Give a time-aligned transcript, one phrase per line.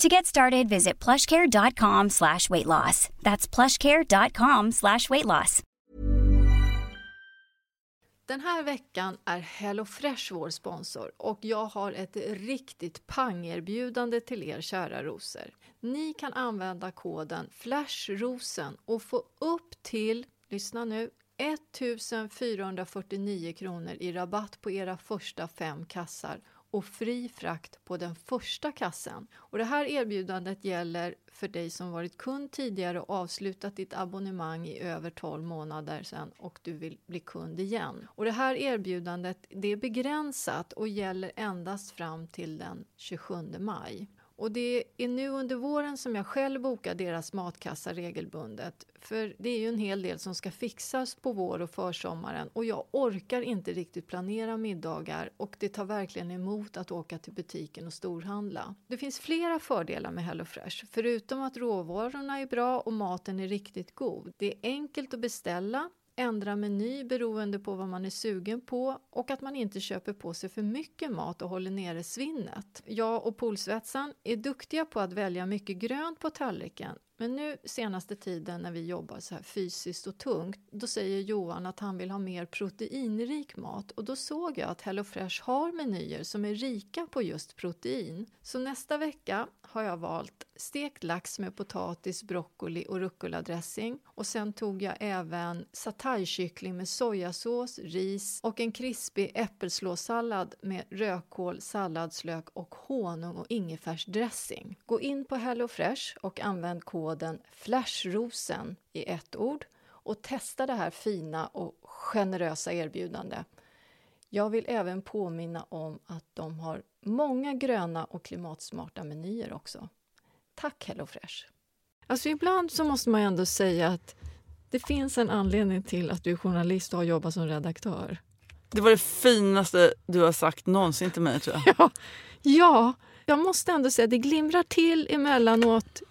[0.00, 3.08] To get started, visit plushcare.com slash weight loss.
[3.22, 5.62] That's plushcare.com slash weight loss.
[8.26, 14.60] Den här veckan är HelloFresh vår sponsor och jag har ett riktigt pangerbjudande till er
[14.60, 15.50] kära rosor.
[15.80, 24.60] Ni kan använda koden FLASHROSEN och få upp till, lyssna nu, 1449 kronor i rabatt
[24.60, 26.40] på era första fem kassar
[26.70, 29.26] och fri frakt på den första kassen.
[29.34, 34.66] Och det här erbjudandet gäller för dig som varit kund tidigare och avslutat ditt abonnemang
[34.66, 38.08] i över 12 månader sedan och du vill bli kund igen.
[38.08, 44.08] Och det här erbjudandet det är begränsat och gäller endast fram till den 27 maj.
[44.40, 48.86] Och det är nu under våren som jag själv bokar deras matkassa regelbundet.
[49.00, 52.64] För det är ju en hel del som ska fixas på vår och försommaren och
[52.64, 57.86] jag orkar inte riktigt planera middagar och det tar verkligen emot att åka till butiken
[57.86, 58.74] och storhandla.
[58.86, 63.94] Det finns flera fördelar med HelloFresh, förutom att råvarorna är bra och maten är riktigt
[63.94, 64.32] god.
[64.36, 65.90] Det är enkelt att beställa
[66.20, 70.34] ändra meny beroende på vad man är sugen på och att man inte köper på
[70.34, 72.82] sig för mycket mat och håller nere svinnet.
[72.86, 78.16] Jag och Polsvetsan är duktiga på att välja mycket grönt på tallriken men nu senaste
[78.16, 82.10] tiden när vi jobbar så här fysiskt och tungt, då säger Johan att han vill
[82.10, 87.06] ha mer proteinrik mat och då såg jag att HelloFresh har menyer som är rika
[87.06, 88.26] på just protein.
[88.42, 94.52] Så nästa vecka har jag valt stekt lax med potatis, broccoli och rucola-dressing och sen
[94.52, 102.74] tog jag även sataykyckling med sojasås, ris och en krispig äppelslåssallad med rödkål, salladslök och
[102.74, 104.78] honung och ingefärsdressing.
[104.86, 110.90] Gå in på HelloFresh och använd koden FLASHROSEN i ett ord och testa det här
[110.90, 113.46] fina och generösa erbjudandet.
[114.28, 119.88] Jag vill även påminna om att de har många gröna och klimatsmarta menyer också.
[120.54, 121.34] Tack HelloFresh!
[122.06, 124.14] Alltså ibland så måste man ändå säga att
[124.70, 128.18] det finns en anledning till att du är journalist och har jobbat som redaktör.
[128.68, 131.74] Det var det finaste du har sagt någonsin till mig tror jag.
[131.78, 131.90] Ja,
[132.42, 132.92] ja
[133.26, 136.02] jag måste ändå säga att det glimrar till emellanåt,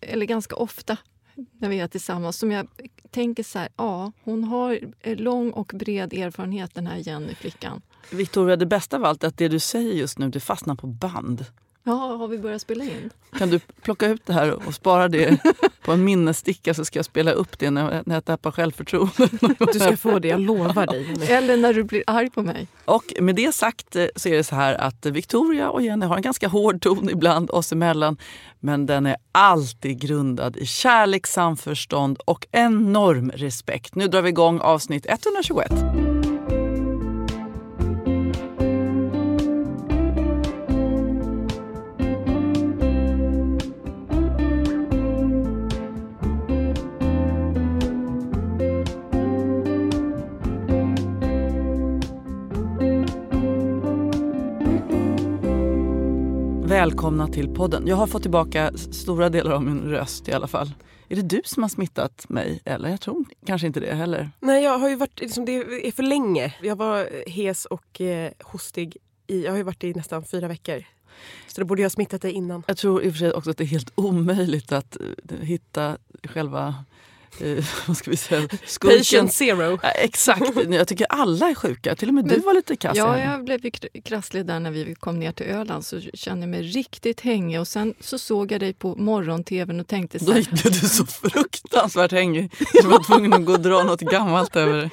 [0.00, 0.96] eller ganska ofta
[1.34, 2.68] när vi är tillsammans, som jag
[3.10, 4.80] tänker så här, ja, hon har
[5.16, 7.82] lång och bred erfarenhet den här Jenny-flickan.
[8.10, 10.86] Victoria, det bästa av allt är att det du säger just nu det fastnar på
[10.86, 11.44] band.
[11.86, 13.10] Ja, har vi börjat spela in?
[13.38, 15.40] Kan du plocka ut det här och spara det
[15.84, 19.28] på en minnessticka så ska jag spela upp det när jag, när jag tappar självförtroende.
[19.72, 21.16] Du ska få det, jag lovar dig.
[21.28, 22.66] Eller när du blir arg på mig.
[22.84, 26.16] Och med det sagt eh, så är det så här att Victoria och Jenny har
[26.16, 28.16] en ganska hård ton ibland oss emellan.
[28.60, 33.94] Men den är alltid grundad i kärlek, samförstånd och enorm respekt.
[33.94, 35.72] Nu drar vi igång avsnitt 121.
[56.84, 57.86] Välkomna till podden.
[57.86, 60.74] Jag har fått tillbaka stora delar av min röst i alla fall.
[61.08, 62.60] Är det du som har smittat mig?
[62.64, 64.30] Eller jag tror kanske inte det heller.
[64.40, 65.52] Nej, jag har ju varit, liksom, det
[65.86, 66.54] är för länge.
[66.62, 68.96] Jag var hes och eh, hostig.
[69.26, 70.84] I, jag har ju varit i nästan fyra veckor.
[71.46, 72.62] Så då borde jag ha smittat dig innan.
[72.66, 74.96] Jag tror i och för sig också att det är helt omöjligt att
[75.30, 76.74] uh, hitta själva
[77.40, 78.48] eh, vad ska vi säga?
[78.66, 78.98] Skurken.
[78.98, 79.78] Patient zero.
[79.82, 80.42] Ja, exakt.
[80.68, 81.96] Jag tycker alla är sjuka.
[81.96, 82.96] Till och med du var lite kass.
[82.96, 83.32] Ja, här.
[83.32, 83.70] jag blev ju
[84.04, 85.84] krasslig där när vi kom ner till Öland.
[85.84, 87.60] Så kände jag mig riktigt hängig.
[87.60, 90.88] Och sen så såg jag dig på morgon-tvn och tänkte så Då här, gick du
[90.88, 92.52] så fruktansvärt hängig.
[92.82, 94.90] Du var tvungen att gå och dra något gammalt över.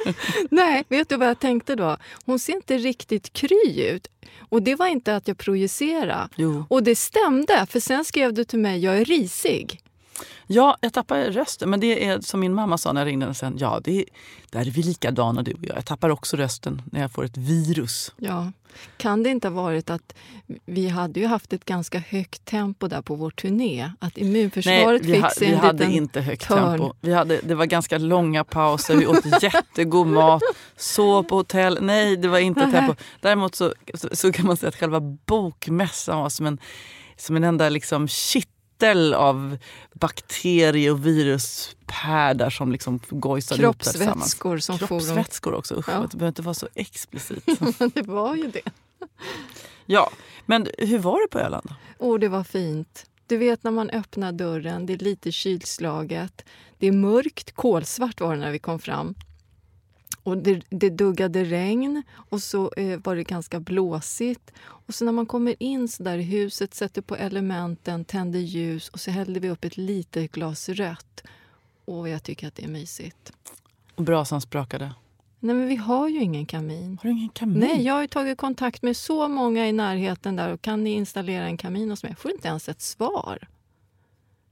[0.50, 1.98] Nej, vet du vad jag tänkte då?
[2.26, 4.08] Hon ser inte riktigt kry ut.
[4.50, 6.30] Och det var inte att jag projicerade.
[6.36, 6.66] Jo.
[6.70, 9.82] Och det stämde, för sen skrev du till mig, jag är risig.
[10.48, 11.70] Ja, jag tappar rösten.
[11.70, 13.58] Men det är som min mamma sa när jag ringde henne sen.
[13.58, 14.06] Ja, det är,
[14.50, 15.78] där är vi likadana du och jag.
[15.78, 18.14] Jag tappar också rösten när jag får ett virus.
[18.18, 18.52] Ja.
[18.98, 20.16] Kan det inte ha varit att
[20.66, 23.92] vi hade ju haft ett ganska högt tempo där på vår turné?
[24.00, 26.78] Att immunförsvaret Nej, vi, fick ha, sig vi en hade liten inte högt törn.
[26.80, 26.94] tempo.
[27.02, 30.42] Vi hade, det var ganska långa pauser, vi åt jättegod mat,
[30.76, 31.78] sov på hotell.
[31.82, 32.96] Nej, det var inte tempo.
[33.22, 36.60] Däremot så, så, så kan man säga att själva bokmässan var som en,
[37.18, 38.08] som en enda liksom
[38.82, 39.58] kittel av
[39.94, 44.34] bakterie och viruspärlar som liksom gojsade ihop där tillsammans.
[44.34, 45.76] Kroppsvätskor som Kroppsvätskor också.
[45.80, 46.08] Usch, Ja.
[46.12, 47.46] Det behöver inte vara så explicit.
[47.94, 48.72] det var ju det.
[49.86, 50.10] ja,
[50.46, 51.74] men hur var det på Öland?
[52.00, 53.06] Åh, det var fint.
[53.28, 56.46] Du vet när man öppnar dörren, det är lite kylslaget.
[56.78, 59.16] Det är mörkt, kolsvart var det när vi kom fram.
[60.24, 64.52] Och det, det duggade regn och så eh, var det ganska blåsigt.
[64.60, 68.90] Och så när man kommer in så där i huset, sätter på elementen, tänder ljus
[68.90, 71.24] och så hällde vi upp ett litet glas rött.
[71.86, 73.34] Och jag tycker att det är mysigt.
[73.96, 74.94] Och brasan sprakade.
[75.40, 77.00] Nej, men vi har ju ingen kamin.
[77.02, 77.60] Har du ingen kamin?
[77.60, 81.46] Nej, jag har tagit kontakt med så många i närheten där och kan ni installera
[81.46, 82.12] en kamin hos mig?
[82.12, 83.48] Jag får inte ens ett svar.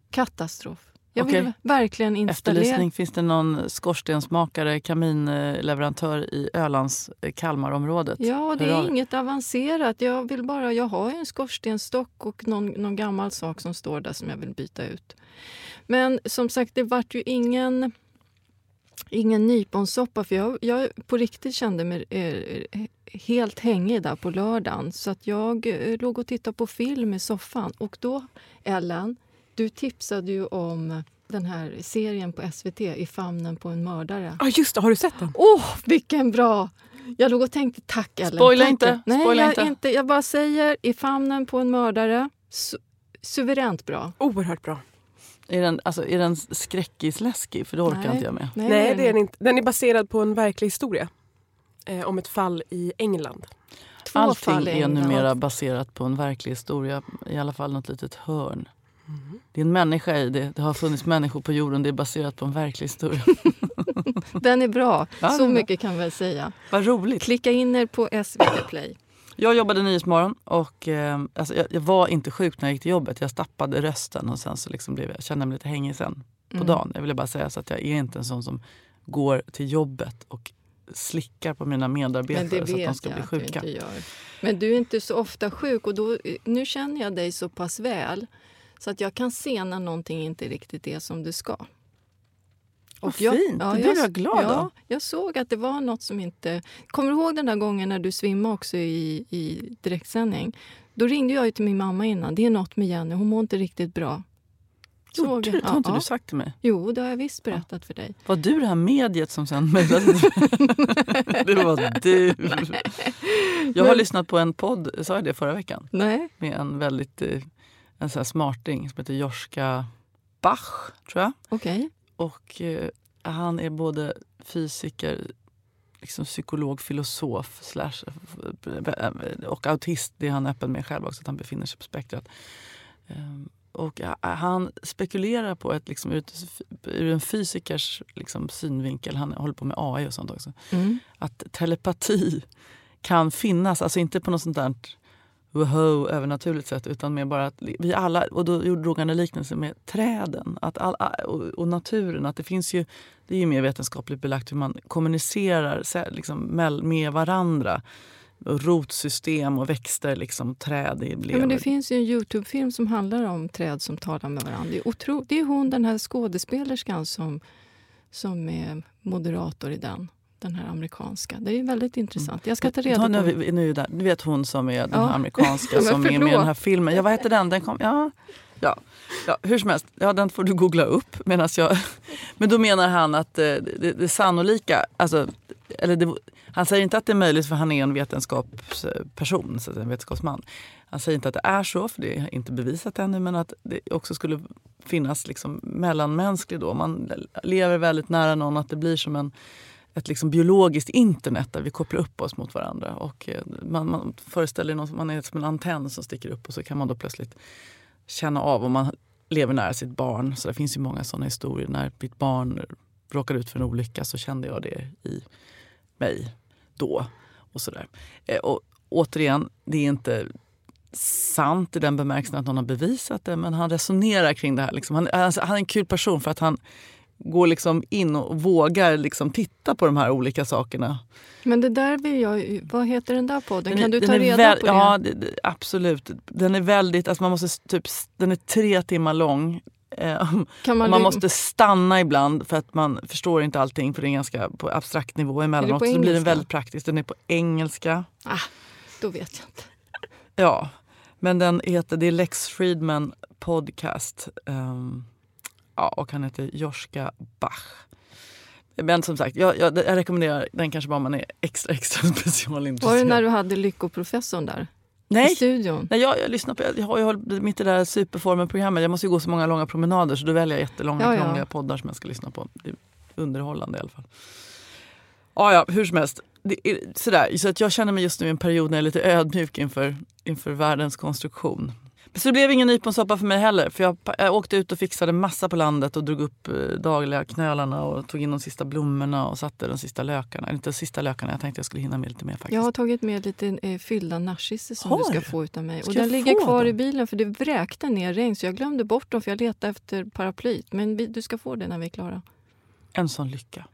[0.09, 0.88] Katastrof.
[1.13, 2.61] Jag vill verkligen installera.
[2.61, 2.91] Efterlysning.
[2.91, 8.19] Finns det någon skorstensmakare, kaminleverantör i Ölands eh, Kalmarområdet?
[8.19, 10.01] Ja, det är inget avancerat.
[10.01, 14.13] Jag vill bara, jag har en skorstenstock och någon, någon gammal sak som står där
[14.13, 15.15] som jag vill byta ut.
[15.87, 17.91] Men som sagt, det vart ju ingen,
[19.09, 22.81] ingen nyponsoppa för jag, jag på riktigt kände mig eh,
[23.13, 24.91] helt hängig där på lördagen.
[24.91, 27.71] Så att jag eh, låg och tittade på film i soffan.
[27.77, 28.25] Och då,
[28.63, 29.15] Ellen,
[29.59, 34.37] du tipsade ju om den här serien på SVT, I famnen på en mördare.
[34.39, 35.31] Ah, just det, har du sett den?
[35.35, 36.69] Åh, vilken bra!
[37.17, 38.31] Jag låg och tänkte tack Ellen.
[38.39, 39.61] Spoila inte, Nej, spoila jag, inte.
[39.61, 39.89] inte.
[39.89, 42.29] Jag bara säger i famnen på en mördare.
[42.49, 42.77] Su
[43.21, 44.11] suveränt bra.
[44.17, 44.79] Oerhört bra.
[45.47, 47.67] Är den, alltså, är den skräckisläskig?
[47.67, 48.11] För det orkar Nej.
[48.11, 48.47] inte jag med.
[48.53, 49.37] Nej, Nej, det är den inte.
[49.39, 51.09] Den är baserad på en verklig historia.
[51.85, 53.45] Eh, om ett fall i England.
[54.05, 54.93] Två Allting fall i är England.
[54.93, 57.01] numera baserat på en verklig historia.
[57.25, 58.67] I alla fall något litet hörn.
[59.09, 59.39] Mm.
[59.51, 60.51] Det är en människa i det.
[60.55, 61.83] Det har funnits människor på jorden.
[61.83, 63.21] Det är baserat på en verklig historia.
[64.41, 65.07] Den är bra.
[65.19, 65.47] Ja, Så bra.
[65.47, 66.51] mycket kan vi säga.
[66.71, 67.21] Vad roligt.
[67.21, 68.97] Klicka in er på SVT Play.
[69.35, 72.91] Jag jobbade Nyhetsmorgon och eh, alltså, jag, jag var inte sjuk när jag gick till
[72.91, 73.21] jobbet.
[73.21, 76.23] Jag tappade rösten och sen så liksom blev jag, jag kände mig lite hängig sen
[76.49, 76.67] på Mm.
[76.67, 76.91] dagen.
[76.93, 78.61] Jag ville bara säga så att jag är inte en sån som
[79.05, 80.51] går till jobbet och
[80.93, 83.63] slickar på mina medarbetare så att de ska bli sjuka.
[84.41, 87.79] Men du är inte så ofta sjuk och då, nu känner jag dig så pass
[87.79, 88.25] väl
[88.79, 91.57] så att jag kan se när någonting inte riktigt är som det ska.
[93.01, 94.71] Vad fint, det blev jag glad ja, av.
[94.87, 96.61] Jag såg att det var något som inte...
[96.87, 100.57] Kommer du ihåg den där gången när du svimmade också i, i direktsändning?
[100.93, 102.35] Då ringde jag till min mamma innan.
[102.35, 104.23] Det är något med Jenny, hon mår inte riktigt bra.
[105.17, 105.57] Gjorde du?
[105.57, 105.63] jag.
[105.63, 106.01] Det har inte Ja, du ja.
[106.01, 106.53] sagt till mig.
[106.61, 108.13] Jo, det har jag visst berättat för dig.
[108.25, 110.05] Var du det här mediet som sen mejlade?
[111.45, 112.27] det var du.
[113.75, 115.87] Jag har Men- lyssnat på en podd, sa jag det förra veckan?
[115.91, 116.29] Nej?
[116.37, 117.39] Med en väldigt eh,
[117.99, 119.85] en sån smarting som heter Joschka
[120.41, 121.31] Bach, tror jag.
[121.49, 121.89] Okej.
[122.15, 122.89] Och eh,
[123.21, 125.31] han är både fysiker,
[126.01, 128.03] liksom psykolog, filosof slash,
[128.97, 130.13] eh, och autist.
[130.17, 132.27] Det är han öppen med själv också, att han befinner sig på spektrat.
[133.07, 136.43] Ehm, Och ja, han spekulerar på ett, liksom, ett,
[136.83, 140.99] ur en fysikers liksom, synvinkel, han håller på med AI och sånt också, Mm.
[141.19, 142.41] att telepati
[143.01, 144.73] kan finnas, alltså inte på något sånt där
[145.51, 149.55] woho, övernaturligt sätt utan med bara att vi alla, och då drog han en liknelse
[149.55, 150.95] med träden att all,
[151.57, 152.25] och, naturen.
[152.25, 152.85] Att det finns ju,
[153.27, 157.81] det är ju mer vetenskapligt belagt hur man kommunicerar liksom, med varandra.
[158.45, 163.23] Rotsystem och växter, liksom, träd i Ja, men det finns ju en Youtube-film som handlar
[163.23, 164.71] om träd som talar med varandra.
[164.71, 167.39] Det är, otro, det är hon, den här skådespelerskan som,
[168.11, 170.07] som är moderator i den.
[170.39, 171.37] Den här amerikanska.
[171.39, 172.47] Det är väldigt intressant.
[172.47, 173.07] Jag ska ta reda på...
[173.07, 173.85] nu, nu där.
[173.89, 175.05] Du vet hon som är den Ja.
[175.07, 176.95] här amerikanska som är med i den här filmen.
[176.95, 177.49] Ja, vad heter den?
[177.49, 178.11] den kom, ja,
[178.59, 178.77] ja,
[179.27, 181.15] ja, hur som helst, ja, den får du googla upp.
[181.57, 181.77] Jag,
[182.37, 185.27] men då menar han att eh, det, det sannolika, alltså,
[185.79, 186.13] eller det,
[186.53, 190.41] han säger inte att det är möjligt för han är en vetenskapsperson, så en vetenskapsman.
[190.89, 193.53] Han säger inte att det är så, för det är inte bevisat ännu, men att
[193.63, 194.39] det också skulle
[194.85, 196.73] finnas liksom mellanmänsklig då.
[196.73, 197.11] Man
[197.43, 199.31] lever väldigt nära någon, att det blir som en
[199.93, 202.95] ett liksom biologiskt internet där vi kopplar upp oss mot varandra.
[202.95, 206.53] Och eh, man, man föreställer någon, man är som en antenn som sticker upp och
[206.53, 207.35] så kan man då plötsligt
[208.07, 208.95] känna av om man
[209.29, 210.35] lever nära sitt barn.
[210.35, 211.67] Så det finns ju många sådana historier.
[211.67, 212.65] När mitt barn
[213.11, 215.23] råkade ut för en olycka så kände jag det i
[215.97, 216.35] mig
[216.75, 217.05] då.
[217.53, 217.87] Och sådär.
[218.25, 220.27] Eh, och återigen, det är inte
[220.91, 224.71] sant i den bemärkelsen att någon har bevisat det men han resonerar kring det här.
[224.71, 224.95] Liksom.
[224.95, 226.57] Han, alltså, han är en kul person för att han
[227.19, 230.99] går liksom in och vågar liksom titta på de här olika sakerna.
[231.43, 233.71] Men det där vill jag Vad heter den där podden?
[233.71, 234.71] Den kan du ta reda väl- på det?
[234.71, 234.99] Ja,
[235.43, 236.11] absolut.
[236.25, 237.07] Den är väldigt...
[237.07, 239.61] Alltså man måste typ, den är tre timmar lång.
[239.91, 240.33] Eh,
[240.67, 244.49] man, man måste stanna ibland för att man förstår inte allting för det är ganska
[244.49, 245.89] på abstrakt nivå emellanåt.
[245.89, 246.85] Så blir den väldigt praktisk.
[246.85, 248.03] Den är på engelska.
[249.01, 249.63] Då vet jag inte.
[250.35, 250.69] Ja,
[251.19, 254.29] men den heter, det är Lex Friedman podcast.
[254.45, 255.03] Ehm,
[255.79, 257.63] ja, och han heter Joschka Bach.
[258.75, 262.07] Men som sagt, jag, jag, jag rekommenderar den kanske bara om man är extra, extra
[262.07, 262.93] specialintresserad.
[262.93, 264.67] Var det när du hade Lyckoprofessorn där?
[265.11, 265.87] I Nej, studion?
[265.91, 268.81] Nej, jag, jag lyssnar på, jag har ju hållit mitt i det där superformen-programmet.
[268.81, 271.45] Jag måste ju gå så många långa promenader så då väljer jag jättelånga Ja, ja.
[271.45, 272.47] poddar som jag ska lyssna på.
[272.53, 272.75] Det är
[273.15, 274.03] underhållande i alla fall.
[275.35, 276.19] Ja, ja, hur som helst.
[276.63, 278.83] Är, sådär, så att jag känner mig just nu i en period när jag är
[278.83, 281.71] lite ödmjuk inför, inför världens konstruktion.
[282.15, 283.69] Så det blev ingen nyponsoppa för mig heller.
[283.69, 287.25] För jag, jag åkte ut och fixade massa på landet och drog upp eh, dagliga
[287.25, 290.47] knölarna och tog in de sista blommorna och satte de sista lökarna.
[290.47, 292.53] Eller Inte de sista lökarna, jag tänkte jag skulle hinna med lite mer faktiskt.
[292.53, 295.81] Jag har tagit med lite eh, fyllda narcisser som Har du ska få utav mig.
[295.81, 296.67] Ska Och den ligger kvar dem?
[296.67, 299.71] i bilen för det vräkte ner regn så jag glömde bort dem för jag letade
[299.71, 300.73] efter paraplyt.
[300.73, 302.21] Men vi, du ska få det när vi är klara.
[302.93, 303.65] En sån lycka.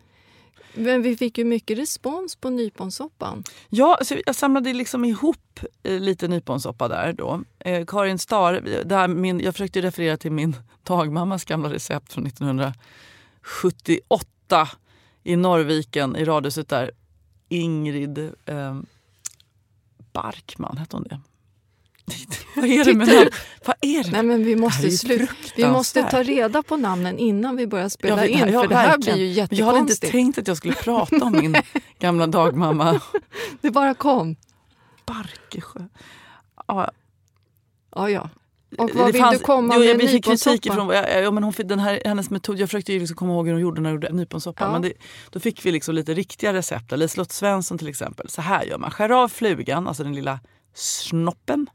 [0.75, 3.44] Men vi fick ju mycket respons på nyponsoppan.
[3.70, 7.41] Ja, så jag samlade liksom ihop eh, lite nyponsoppa där då.
[7.60, 14.70] Eh, Karin Starr, där min, jag försökte referera till min dagmammas gamla recept från 1978
[15.24, 16.91] i Norrviken i radhuset där.
[17.50, 18.79] Ingrid eh,
[20.13, 21.20] Barkman, hette hon det?
[22.55, 23.29] Vad är det med namn?
[23.65, 24.12] Vad är det?
[24.12, 27.55] Nej, men vi Det här är måste, slu- vi måste ta reda på namnen innan
[27.55, 28.53] vi börjar spela Jag vet- in.
[28.62, 30.12] för det här blir ju Men Jag hade inte jättekonstigt.
[30.12, 31.55] tänkt att jag skulle prata om min
[32.00, 33.01] gamla dagmamma
[33.62, 34.35] Det bara kom.
[35.05, 35.79] Barkesjö.
[36.67, 36.91] Ja,
[37.95, 38.29] Ja, ja.
[38.77, 41.09] Och Det vad vill fanns- du komma jo, med jag, vi fick kritik ifrån, ja,
[41.09, 43.53] ja, men hon, fick- den här, hennes metod, jag försökte ju liksom komma ihåg hur
[43.53, 44.63] hon gjorde när hon gjorde nyponsoppa.
[44.63, 44.71] Ja.
[44.71, 44.93] Men det,
[45.29, 46.91] då fick vi liksom lite riktiga recept.
[46.97, 48.29] Liselott Svensson till exempel.
[48.29, 48.91] Så här gör man.
[48.91, 50.39] Skär av flugan, alltså den lilla
[50.74, 51.67] snoppen.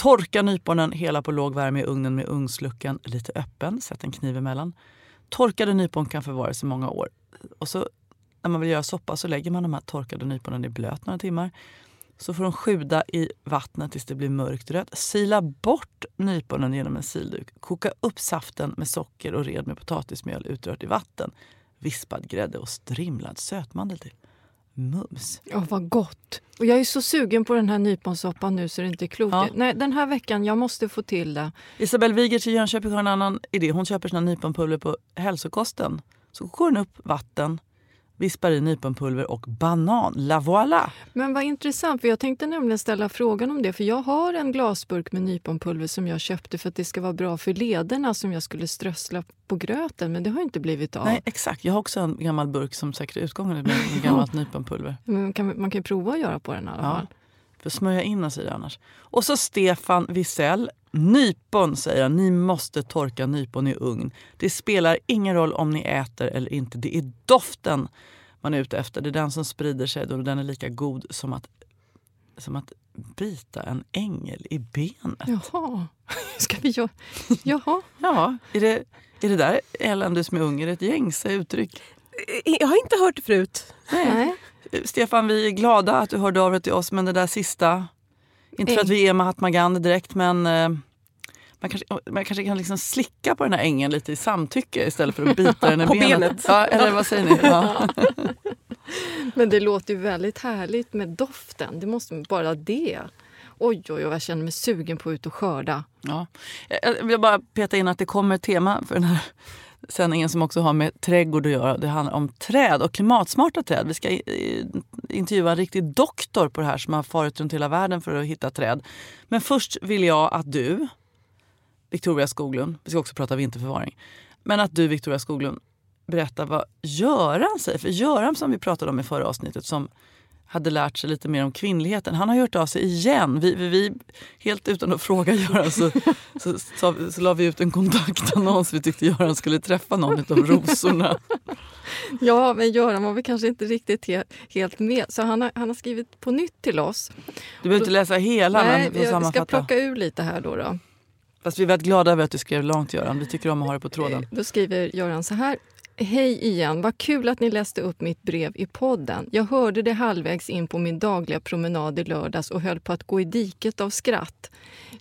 [0.00, 3.80] Torka nyponen hela på låg värme i ugnen med ugnsluckan lite öppen.
[3.80, 4.72] Sätt en kniv emellan.
[5.28, 7.08] Torkade nypon kan förvaras i många år.
[7.58, 7.88] Och så
[8.42, 11.18] när man vill göra soppa så lägger man de här torkade nyponen i blöt några
[11.18, 11.50] timmar.
[12.18, 14.98] Så får de sjuda i vattnet tills det blir mörkt rött.
[14.98, 17.48] Sila bort nyponen genom en silduk.
[17.60, 21.30] Koka upp saften med socker och red med potatismjöl utrört i vatten.
[21.78, 24.14] Vispad grädde och strimlad sötmandel till.
[24.80, 25.40] Mums!
[25.44, 26.40] Ja, vad gott!
[26.58, 29.32] Och jag är så sugen på den här nyponsoppan nu så det inte är klokt.
[29.32, 29.48] Ja.
[29.54, 31.52] Nej, den här veckan, jag måste få till det.
[31.78, 33.70] Isabelle Wigert i Jönköping har en annan idé.
[33.70, 36.02] Hon köper sina nyponpulver på hälsokosten.
[36.32, 37.60] Så kokar hon upp vatten,
[38.20, 40.14] vispar i nyponpulver och banan.
[40.16, 40.90] La voilà!
[41.12, 43.72] Men vad intressant, för jag tänkte nämligen ställa frågan om det.
[43.72, 47.12] För jag har en glasburk med nyponpulver som jag köpte för att det ska vara
[47.12, 50.12] bra för lederna som jag skulle strössla på gröten.
[50.12, 51.04] Men det har inte blivit av.
[51.04, 51.64] Nej, exakt.
[51.64, 54.96] Jag har också en gammal burk som säkrar utgången med gammalt nyponpulver.
[55.04, 56.94] Men man, kan, man kan ju prova att göra på den i alla Ja.
[56.94, 57.06] fall.
[57.58, 58.78] För att smörja in oss i det annars.
[58.98, 60.70] Och så Stefan Wisell.
[60.92, 64.10] Nypon säger han, ni måste torka nypon i ugn.
[64.36, 66.78] Det spelar ingen roll om ni äter eller inte.
[66.78, 67.88] Det är doften
[68.40, 69.00] man är ute efter.
[69.00, 71.48] Det är den som sprider sig då den är lika god som att,
[72.38, 72.72] som att
[73.16, 75.28] bita en ängel i benet.
[75.52, 75.86] Jaha,
[76.38, 76.88] ska vi göra...
[77.42, 77.82] Jaha.
[77.98, 78.84] Ja, är det,
[79.20, 80.60] är det där eländes med ung?
[80.60, 81.82] Är det ett gängse uttryck?
[82.44, 83.74] Eh, Jag har inte hört det förut.
[83.92, 84.36] Nej.
[84.84, 87.88] Stefan, vi är glada att du hörde av dig till oss, men det där sista...
[88.50, 90.68] Inte för att vi är Mahatma Gandhi direkt, men eh,
[91.60, 95.14] man, kanske, man kanske kan liksom slicka på den här ängen lite i samtycke istället
[95.14, 96.20] för att bita den i På benet.
[96.20, 96.44] benet.
[96.48, 97.38] Ja, eller vad säger ni?
[97.42, 97.88] Ja.
[99.34, 101.80] Men det låter ju väldigt härligt med doften.
[101.80, 102.98] Det måste bara det.
[103.58, 105.84] Oj, oj, oj, jag känner mig sugen på att ut och skörda.
[106.00, 106.26] Ja.
[106.82, 109.22] Jag vill bara peta in att det kommer ett tema för den här
[109.88, 111.78] sändningen som också har med trädgård att göra.
[111.78, 113.86] Det handlar om träd och klimatsmarta träd.
[113.86, 114.18] Vi ska
[115.10, 118.26] intervjua en riktig doktor på det här som har farit runt hela världen för att
[118.26, 118.82] hitta träd.
[119.28, 120.88] Men först vill jag att du,
[121.90, 123.98] Victoria Skoglund, vi ska också prata vinterförvaring,
[124.42, 125.58] men att du Victoria Skoglund
[126.06, 127.78] berättar vad Göran säger.
[127.78, 129.88] För Göran som vi pratade om i förra avsnittet som
[130.52, 132.14] hade lärt sig lite mer om kvinnligheten.
[132.14, 133.40] Han har hört av sig igen.
[133.40, 133.92] Vi, vi, vi,
[134.38, 135.90] helt utan att fråga Göran så,
[136.40, 138.72] så, så, så, la vi ut en kontaktannons.
[138.72, 141.18] Vi tyckte Göran skulle träffa någon av rosorna.
[142.20, 145.04] Ja, men Göran var väl kanske inte riktigt he helt med.
[145.08, 147.10] Så han har, han har skrivit på nytt till oss.
[147.62, 150.56] Du behöver inte läsa hela Nej, men jag ska plocka ur lite här då.
[150.56, 150.78] då.
[151.42, 153.18] Fast vi är väldigt glada över att du skrev långt Göran.
[153.18, 154.26] Vi tycker om att ha dig på tråden.
[154.30, 155.56] Då skriver Göran så här.
[156.02, 159.28] Hej igen, vad kul att ni läste upp mitt brev i podden.
[159.32, 163.02] Jag hörde det halvvägs in på min dagliga promenad i lördags och höll på att
[163.02, 164.50] gå i diket av skratt.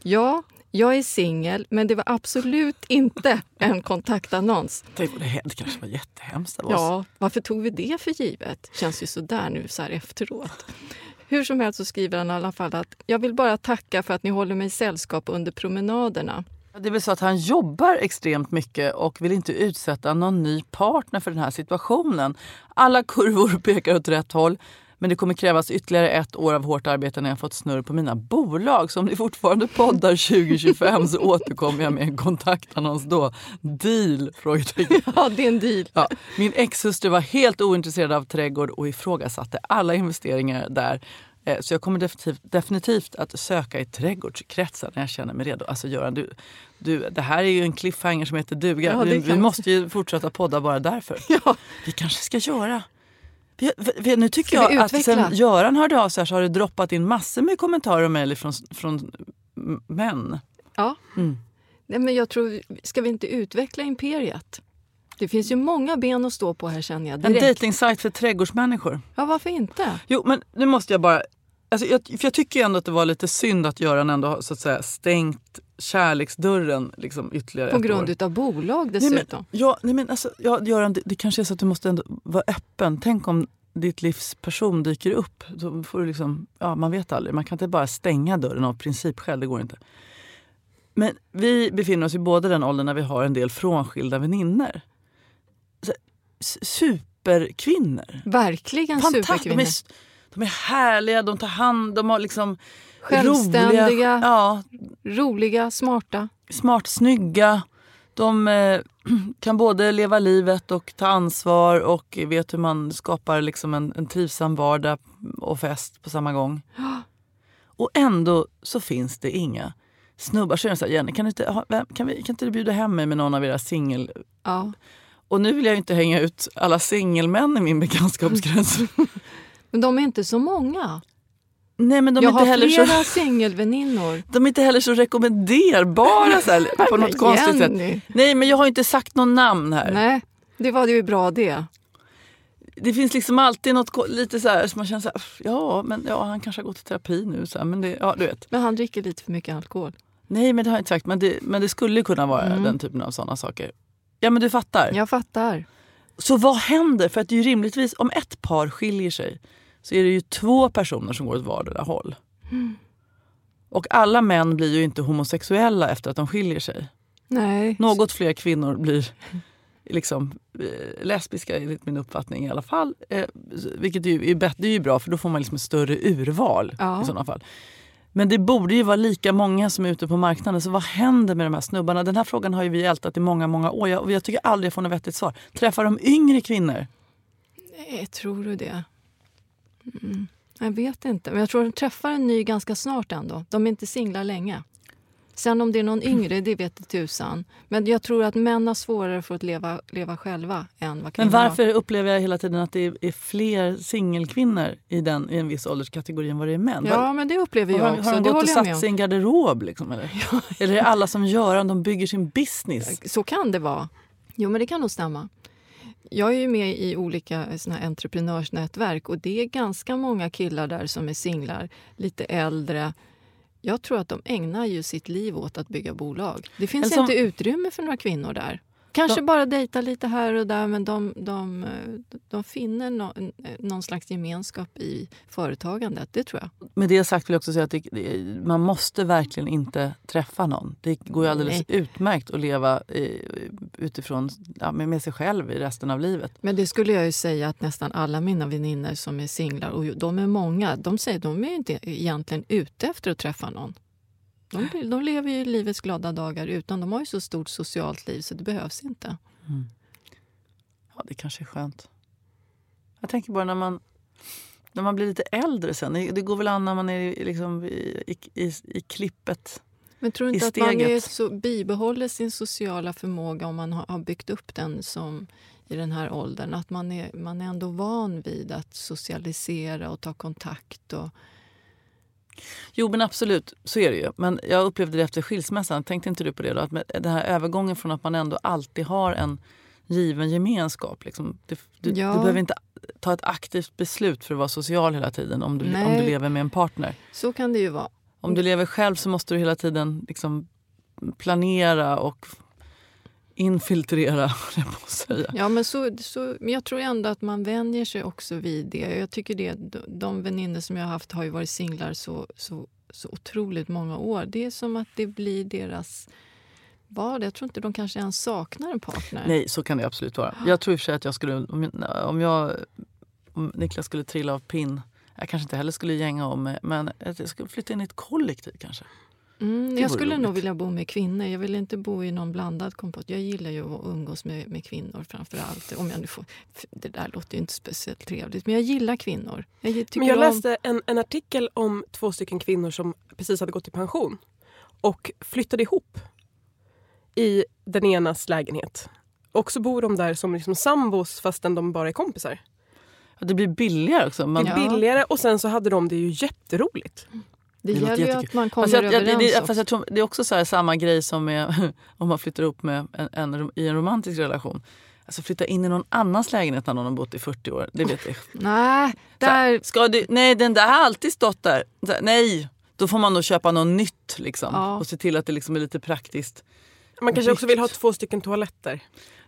[0.03, 4.85] Ja, jag är singel, men det var absolut inte en kontaktannons.
[4.95, 6.71] Tänk på det, det kanske var jättehemskt av oss.
[6.71, 8.69] Ja, varför tog vi det för givet?
[8.73, 10.65] Känns ju sådär nu så här efteråt.
[11.27, 14.13] Hur som helst så skriver han i alla fall att jag vill bara tacka för
[14.13, 16.43] att ni håller mig sällskap under promenaderna.
[16.81, 20.61] Det är väl så att han jobbar extremt mycket och vill inte utsätta någon ny
[20.71, 22.37] partner för den här situationen.
[22.73, 24.57] Alla kurvor pekar åt rätt håll.
[25.01, 27.93] Men det kommer krävas ytterligare ett år av hårt arbete när jag fått snurr på
[27.93, 28.91] mina bolag.
[28.91, 33.31] Så om ni fortfarande poddar 2025 så återkommer jag med en kontaktannons då.
[33.61, 34.31] Deal?
[34.35, 35.01] Frågetecken.
[35.15, 35.85] Ja, det är en deal.
[35.93, 36.07] Ja,
[36.37, 41.01] min exhustru var helt ointresserad av trädgård och ifrågasatte alla investeringar där.
[41.49, 45.65] Eh, så jag kommer definitivt, definitivt att söka i trädgårdskretsar när jag känner mig redo.
[45.65, 46.29] Alltså Göran, du,
[46.77, 48.91] du, det här är ju en cliffhanger som heter duga.
[48.93, 51.19] Ja, vi, vi måste ju fortsätta podda bara därför.
[51.45, 51.55] Ja.
[51.85, 52.83] Vi kanske ska göra.
[53.57, 55.29] Vi, vi, nu tycker jag att utveckla?
[55.29, 58.35] sen Göran hörde av sig så har det droppat in massor med kommentarer och mejl
[58.35, 59.11] från, från
[59.87, 60.39] män.
[60.75, 60.95] Ja.
[61.17, 61.37] Mm.
[61.87, 64.61] Nej, men jag tror, ska vi inte utveckla imperiet?
[65.19, 67.41] Det finns ju många ben att stå på här känner jag En direkt.
[67.41, 69.01] dejtingsajt för trädgårdsmänniskor.
[69.15, 69.99] Ja, varför inte?
[70.07, 71.21] Jo, men nu måste jag bara...
[71.71, 74.41] Alltså jag, för jag tycker ändå att det var lite synd att Göran ändå har
[74.41, 78.23] så att säga, stängt kärleksdörren liksom, ytterligare På grund år.
[78.23, 79.45] av bolag Nej, dessutom.
[79.51, 81.89] men, ja, nej, men alltså, ja, Göran, det, det kanske är så att du måste
[81.89, 82.99] ändå vara öppen.
[83.01, 85.43] Tänk om ditt livs person dyker upp.
[85.55, 87.35] Då får du liksom, ja, man vet aldrig.
[87.35, 89.39] Man kan inte bara stänga dörren av principskäl.
[89.39, 89.77] Det går inte.
[90.93, 94.81] Men vi befinner oss i båda den åldern när vi har en del frånskilda väninnor.
[96.61, 98.21] Superkvinnor.
[98.25, 99.27] Verkligen Fantastiskt.
[99.27, 99.65] De superkvinnor.
[100.33, 102.57] De är härliga, de tar hand, de har liksom
[103.01, 104.63] Självständiga, roliga, ja,
[105.03, 106.29] roliga, smarta.
[106.49, 107.61] smart, snygga.
[108.13, 108.81] De eh,
[109.39, 114.05] kan både leva livet och ta ansvar och vet hur man skapar liksom en, en
[114.05, 114.99] trivsam vardag
[115.37, 116.61] och fest på samma gång.
[117.81, 119.73] Och ändå så finns det inga
[120.17, 120.55] snubbar.
[120.55, 122.95] Så är så här, Jenny, kan, du inte, kan, vi, kan inte du bjuda hem
[122.95, 124.11] mig med någon av era singel...
[124.43, 124.73] Ja.
[125.27, 128.79] Och nu vill jag inte hänga ut alla singelmän i min bekantskapskrets.
[129.71, 131.01] Men de är inte så många.
[131.77, 134.23] Nej, men de är, jag inte har heller flera så, singelväninnor.
[134.33, 138.01] de är inte heller så rekommenderbara så här, på något konstigt sätt.
[138.07, 139.91] Nej, men jag har inte sagt någon namn här.
[139.91, 140.21] Nej,
[140.57, 141.63] det var ju bra det.
[142.75, 146.05] det finns liksom alltid något lite så här som man känner så här, ja men
[146.07, 147.45] ja, han kanske har gått i terapi nu.
[147.45, 148.51] Så här, men det, ja, du vet.
[148.51, 149.95] Men han dricker lite för mycket alkohol.
[150.27, 151.05] Nej men det har jag inte sagt.
[151.05, 152.63] Men det, men det skulle kunna vara Mm.
[152.63, 153.71] den typen av sådana saker.
[154.19, 154.91] Ja men du fattar.
[154.93, 155.65] Jag fattar.
[156.19, 157.09] Så vad händer?
[157.09, 159.39] För att det är ju rimligtvis, om ett par skiljer sig
[159.81, 162.15] så är det ju två personer som går åt vardera håll.
[162.51, 162.75] Mm.
[163.69, 166.87] Och alla män blir ju inte homosexuella efter att de skiljer sig.
[167.27, 167.75] Nej.
[167.79, 169.11] Något fler kvinnor blir
[169.85, 172.95] liksom, eh, lesbiska enligt min uppfattning i alla fall.
[173.09, 173.25] Eh,
[173.77, 175.61] vilket är ju, är, bättre, det är ju bra för då får man liksom ett
[175.61, 177.01] större urval Ja.
[177.01, 177.43] i sådana fall.
[178.19, 180.61] Men det borde ju vara lika många som är ute på marknaden.
[180.61, 182.03] Så vad händer med de här snubbarna?
[182.03, 183.89] Den här frågan har ju vi ältat i många, många år.
[183.89, 185.33] Jag, och jag tycker aldrig jag får något vettigt svar.
[185.53, 186.87] Träffar de yngre kvinnor?
[187.77, 188.83] Nej, tror du det?
[190.01, 190.27] Mm.
[190.59, 191.31] Jag vet inte.
[191.31, 193.45] Men jag tror de träffar en ny ganska snart ändå.
[193.49, 194.63] De är inte singlar länge.
[195.39, 197.45] Sen om det är någon yngre, det vet tusan.
[197.67, 201.31] Men jag tror att män har svårare för att leva, leva själva än vad kvinnor
[201.31, 201.49] Men har.
[201.49, 205.47] varför upplever jag hela tiden att det är, är fler singelkvinnor i, den, i en
[205.47, 206.85] viss ålderskategori än vad det är män?
[206.89, 208.11] Ja, men det upplever har, jag har också.
[208.11, 209.63] de Det gått och satt sig i en garderob?
[209.63, 210.11] Liksom, eller?
[210.59, 213.11] eller är det alla som gör de bygger sin business?
[213.13, 213.89] Så kan det vara.
[214.35, 215.29] Jo, men det kan nog stämma.
[216.11, 220.67] Jag är ju med i olika såna här entreprenörsnätverk och det är ganska många killar
[220.67, 222.93] där som är singlar, lite äldre.
[223.61, 226.47] Jag tror att de ägnar ju sitt liv åt att bygga bolag.
[226.57, 228.61] Det finns som- inte utrymme för några kvinnor där.
[228.91, 231.69] Kanske De- bara dejta lite här och där men de, de, eh,
[232.29, 233.13] de finner nå-
[233.59, 236.09] någon slags gemenskap i företagandet.
[236.11, 236.69] Det tror jag.
[236.73, 240.75] Med det sagt vill jag också säga att det, man måste verkligen inte träffa någon.
[240.81, 241.77] Det går ju alldeles Nej.
[241.79, 243.21] utmärkt att leva i,
[243.77, 246.31] utifrån, ja, med med sig själv i resten av livet.
[246.41, 249.85] Men det skulle jag ju säga att nästan alla mina vänner som är singlar, och
[249.85, 253.73] de är många, de säger att de är inte egentligen ute efter att träffa någon.
[254.51, 256.79] De, de lever ju livets glada dagar utan.
[256.81, 259.17] De har ju så stort socialt liv så det behövs inte.
[260.95, 261.89] Ja, det kanske är skönt.
[262.99, 263.79] Jag tänker bara när man,
[264.71, 265.93] när man blir lite äldre sen.
[265.93, 269.61] Det går väl an när man är i- liksom i, i, i, i klippet.
[269.99, 273.99] Men tror du inte att man är så, bibehåller sin sociala förmåga om man har
[273.99, 275.27] byggt upp den som
[275.67, 276.53] i den här åldern?
[276.53, 280.93] Att man är, man är ändå van vid att socialisera och ta kontakt.
[280.93, 281.09] Och,
[282.73, 284.11] Jo men absolut, så är det ju.
[284.15, 285.83] Men jag upplevde det efter skilsmässan.
[285.83, 286.59] Tänkte inte du på det då?
[286.59, 289.39] Att med den här övergången från att man ändå alltid har en
[289.87, 291.05] given gemenskap.
[291.05, 291.37] Liksom.
[291.45, 292.13] Du, du, Ja.
[292.13, 292.53] du behöver inte
[292.99, 296.29] ta ett aktivt beslut för att vara social hela tiden om du, om du lever
[296.29, 296.95] med en partner.
[297.11, 297.89] Så kan det ju vara.
[298.21, 300.47] Om du lever själv så måste du hela tiden liksom
[301.17, 302.25] planera och
[303.39, 305.31] infiltrera, höll jag på att säga.
[305.33, 308.97] Ja, men, så, så, men jag tror ändå att man vänjer sig också vid det.
[308.99, 309.55] Jag tycker det,
[309.87, 313.97] de, vänner som jag har haft har ju varit singlar så, så, så otroligt många
[313.97, 314.25] år.
[314.25, 316.09] Det är som att det blir deras
[316.87, 317.25] vardag.
[317.25, 319.23] Jag tror inte de kanske ens saknar en partner.
[319.27, 320.35] Nej, så kan det absolut vara.
[320.47, 321.35] Jag tror i och för sig att jag skulle,
[322.03, 322.55] om jag,
[323.33, 324.81] om, Niklas skulle trilla av pinn,
[325.15, 327.95] jag kanske inte heller skulle gänga om mig, men jag skulle flytta in i ett
[327.95, 328.85] kollektiv kanske.
[329.41, 330.37] Mm, jag skulle nog roligt.
[330.37, 331.25] vilja bo med kvinnor.
[331.27, 333.09] Jag vill inte bo i någon blandad kompott.
[333.09, 335.73] Jag gillar ju att umgås med, med kvinnor framför allt.
[335.77, 336.25] Om jag nu får,
[336.71, 339.45] det där låter ju inte speciellt trevligt, men jag gillar kvinnor.
[339.61, 343.51] Jag Men jag om- läste en, en artikel om två stycken kvinnor som precis hade
[343.51, 344.17] gått i pension
[344.81, 345.97] och flyttade ihop
[347.15, 348.89] i den enas lägenhet.
[349.31, 352.39] Och så bor de där som liksom sambos fastän de bara är kompisar.
[353.19, 354.27] Ja, Det blir billigare också.
[354.27, 357.07] Man, Det är billigare och sen så hade de det ju jätteroligt.
[357.11, 357.19] Det,
[357.61, 359.19] Det gäller ju att man kommer Fast jag, jag, överens.
[359.19, 362.07] det, det, fast jag tror, det är också så här, samma grej som med, om
[362.07, 364.61] man flyttar ihop med en, en, i en romantisk relation.
[365.05, 367.69] Alltså flytta in i någon annans lägenhet när någon har bott i 40 år.
[367.73, 368.15] Det vet jag.
[368.31, 369.59] Nej, där...
[369.63, 371.63] Ska du, nej, den där har alltid stått där.
[371.85, 374.77] Så här, nej, då får man nog köpa något nytt liksom, Ja.
[374.77, 376.43] och se till att det liksom är lite praktiskt.
[377.01, 378.79] Man kanske också vill ha två stycken toaletter.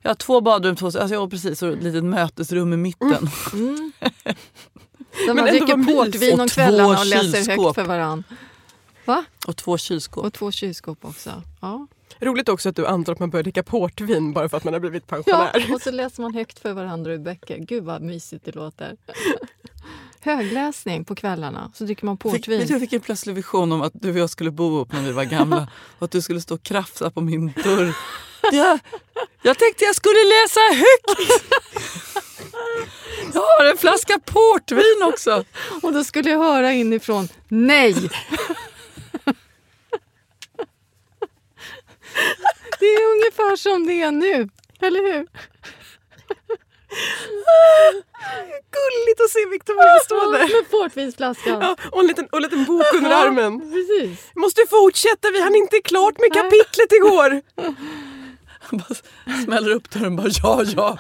[0.04, 3.30] Har två badrum, två, alltså, ja, precis, och ett litet mötesrum i mitten.
[3.54, 3.92] Mm.
[5.12, 8.24] Där Men man dricker portvin om Och två kvällarna och läser högt för varann.
[9.48, 10.26] Och två kylskåp.
[10.26, 11.44] Och två kylskåp också.
[11.62, 11.88] Ja.
[12.20, 14.80] Roligt också att du antar att man börjar dricka portvin bara för att man har
[14.80, 15.74] blivit ja, pensionär.
[15.74, 17.58] och så läser man högt för varandra ur böcker.
[17.58, 18.96] Gud vad mysigt det låter.
[20.24, 22.66] Högläsning på kvällarna, så dricker man Fick, portvin.
[22.70, 25.12] jag fick en plötslig vision om att du och jag skulle bo ihop när vi
[25.12, 25.68] var gamla
[26.00, 27.96] och att du skulle stå och krafsa på min dörr.
[28.52, 28.80] Jag,
[29.42, 31.32] jag tänkte jag skulle läsa högt!
[33.34, 35.44] Jag har en flaska portvin också!
[35.82, 38.10] Och då skulle jag höra inifrån, nej!
[42.80, 44.50] Det är ungefär som det är nu,
[44.82, 45.28] eller hur?
[48.72, 50.40] Gulligt att se Victoria stå Ja, där.
[50.62, 51.62] med portvinsflaskan.
[51.62, 53.60] Ja, och, en liten, och en liten bok under Ja, armen.
[53.72, 54.20] Precis.
[54.36, 57.42] Vi måste fortsätta, vi hann inte klart med kapitlet igår.
[58.72, 58.96] Han bara
[59.44, 60.98] smäller upp dörren och bara ja, ja.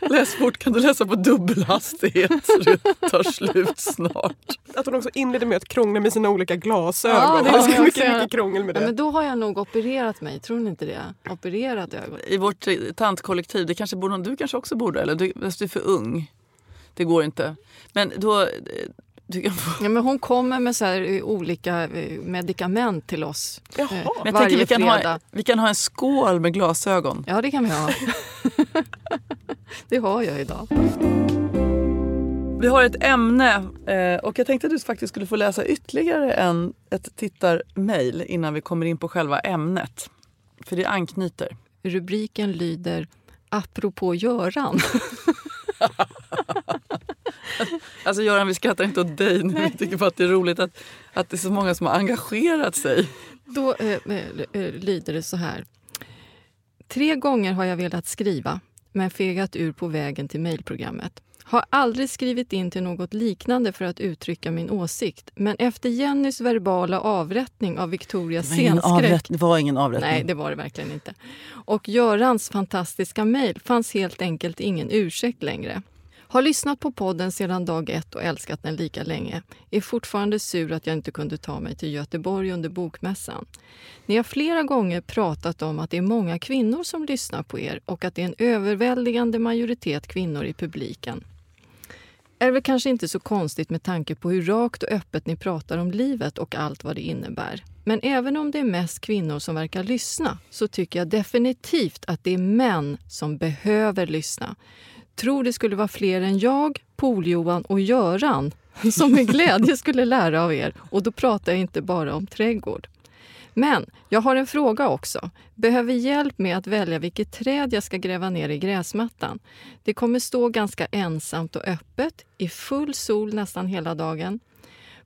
[0.00, 2.76] Läs fort, kan du läsa på dubbel hastighet så det
[3.10, 4.58] tar slut snart.
[4.74, 7.16] Att hon också inledde med att krångla med sina olika glasögon.
[7.20, 8.86] Ja, det var jag mycket, mycket krångel med Ja, det.
[8.86, 11.30] men då har jag nog opererat mig, tror ni inte det?
[11.30, 12.18] Opererat ögon.
[12.26, 15.32] I vårt eh, tantkollektiv, det kanske bor någon, du kanske också bor där, eller du,
[15.34, 16.32] du är för ung.
[16.94, 17.56] Det går inte.
[17.92, 18.48] Men då...
[19.26, 23.24] Du kan få, Ja, men hon kommer med så här, eh, olika eh, medicament till
[23.24, 23.88] oss Jaha.
[23.92, 25.12] eh, men jag varje tänker vi kan, fredag.
[25.12, 27.24] ha, vi kan ha en skål med glasögon.
[27.26, 27.90] Ja, det kan vi ha.
[29.88, 30.68] det har jag idag.
[32.60, 33.54] Vi har ett ämne
[33.86, 38.54] eh, och jag tänkte att du faktiskt skulle få läsa ytterligare en, ett tittarmail innan
[38.54, 40.10] vi kommer in på själva ämnet.
[40.66, 41.56] För det anknyter.
[41.82, 43.08] Rubriken lyder
[43.48, 44.80] Apropå Göran.
[48.04, 49.54] Alltså Göran, vi skrattar inte åt dig nu.
[49.54, 50.78] Vi tycker bara att det är roligt att,
[51.12, 53.08] att det är så många som har engagerat sig.
[53.44, 54.16] Då eh, eh,
[54.52, 55.64] eh, lyder det så här.
[56.88, 58.60] Tre gånger har jag velat skriva,
[58.92, 61.22] men fegat ur på vägen till mejlprogrammet.
[61.48, 65.30] Har aldrig skrivit in till något liknande för att uttrycka min åsikt.
[65.34, 70.10] Men efter Jennys verbala avrättning av Victorias scenskräck det var ingen avrättning.
[70.10, 71.14] Nej, det var det verkligen inte.
[71.48, 75.82] Och Görans fantastiska mejl fanns helt enkelt ingen ursäkt längre.
[76.28, 79.42] Har lyssnat på podden sedan dag ett och älskat den lika länge.
[79.70, 83.46] Är fortfarande sur att jag inte kunde ta mig till Göteborg under bokmässan.
[84.06, 87.80] Ni har flera gånger pratat om att det är många kvinnor som lyssnar på er
[87.84, 91.24] och att det är en överväldigande majoritet kvinnor i publiken.
[92.38, 95.78] Är väl kanske inte så konstigt med tanke på hur rakt och öppet ni pratar
[95.78, 97.64] om livet och allt vad det innebär.
[97.84, 102.24] Men även om det är mest kvinnor som verkar lyssna så tycker jag definitivt att
[102.24, 104.56] det är män som behöver lyssna.
[105.16, 108.52] Tror det skulle vara fler än jag, Pol-Johan och Göran
[108.92, 110.74] som med glädje skulle lära av er.
[110.90, 112.88] Och då pratar jag inte bara om trädgård.
[113.54, 115.30] Men jag har en fråga också.
[115.54, 119.38] Behöver hjälp med att välja vilket träd jag ska gräva ner i gräsmattan.
[119.84, 124.40] Det kommer stå ganska ensamt och öppet, i full sol nästan hela dagen.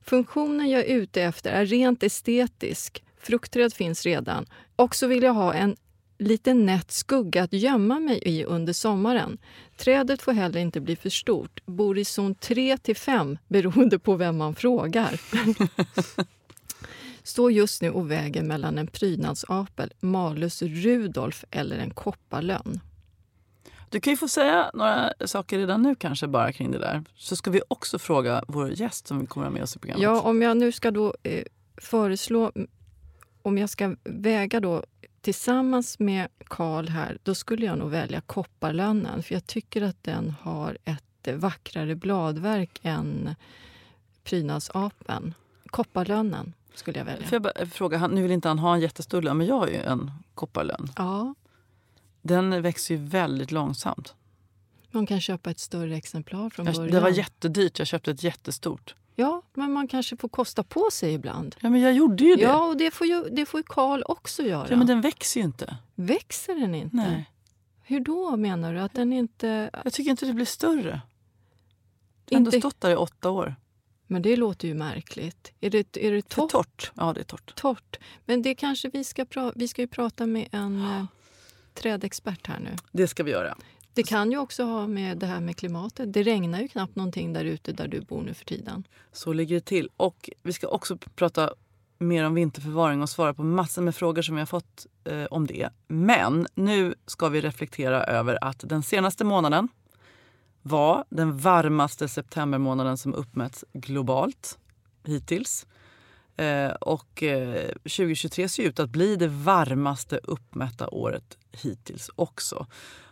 [0.03, 3.03] Funktionen jag är ute efter är rent estetisk.
[3.21, 4.45] Fruktträd finns redan.
[4.75, 5.75] Och så vill jag ha en
[6.21, 9.37] liten nätt skugga att gömma mig i under sommaren.
[9.77, 11.61] Trädet får heller inte bli för stort.
[11.65, 15.21] Bor i zon 3 till 5 beroende på vem man frågar.
[17.23, 22.79] Står just nu och väger mellan en prydnadsapel, Malus Rudolf eller en kopparlönn.
[23.89, 27.03] Du kan ju få säga några saker redan nu kanske bara kring det där.
[27.15, 30.03] Så ska vi också fråga vår gäst som kommer med oss i programmet.
[30.03, 31.43] Ja, om jag nu ska då eh,
[31.77, 32.51] föreslå,
[33.41, 34.83] om jag ska väga då
[35.21, 39.23] tillsammans med Karl här, då skulle jag nog välja Kopparlönnen.
[39.23, 43.35] För jag tycker att den har ett vackrare bladverk än
[44.23, 45.33] Prydnadsapen.
[45.65, 47.27] Kopparlönnen skulle jag välja.
[47.27, 49.67] Får jag bara fråga, nu vill inte han ha en jättestor lön, men jag har
[49.67, 50.91] ju en kopparlön.
[50.97, 51.35] Ja,
[52.21, 54.15] Den växer ju väldigt långsamt.
[54.91, 56.93] man kan köpa ett större exemplar från Jag, början.
[56.95, 58.95] det var jättedyrt, jag köpte ett jättestort.
[59.15, 61.55] Ja, men man kanske får kosta på sig ibland.
[61.59, 62.41] Ja, men jag gjorde ju det.
[62.41, 64.67] Ja, och det får ju det får ju Karl också göra.
[64.69, 65.77] Ja, men den växer ju inte.
[65.95, 66.95] Växer den inte?
[66.95, 67.29] Nej.
[67.83, 68.79] Hur då menar du?
[68.79, 69.69] Att den inte...
[69.83, 71.01] Jag tycker inte det blir större.
[72.25, 73.55] Det har ändå stått där i åtta år.
[74.07, 75.51] Men det låter ju märkligt.
[75.61, 76.51] Är det, är det För torrt?
[76.51, 76.91] torrt.
[76.95, 77.55] Ja, det är torrt.
[77.55, 77.99] torrt?
[78.25, 81.05] Men det kanske vi ska, pra- vi ska ju prata med en eh,
[81.73, 82.75] trädexpert här nu.
[82.91, 83.57] Det ska vi göra.
[83.93, 86.13] Det kan ju också ha med det här med klimatet.
[86.13, 88.83] Det regnar ju knappt någonting där ute där du bor nu för tiden.
[89.11, 89.89] Så ligger det till.
[89.97, 91.53] Och vi ska också prata
[91.97, 95.47] mer om vinterförvaring och svara på massor med frågor som vi har fått eh, om
[95.47, 95.69] det.
[95.87, 99.67] Men nu ska vi reflektera över att den senaste månaden
[100.61, 104.59] var den varmaste septembermånaden som uppmätts globalt
[105.03, 105.67] hittills.
[106.37, 112.67] Eh, och eh, 2023 ser ut att bli det varmaste uppmätta året hittills också.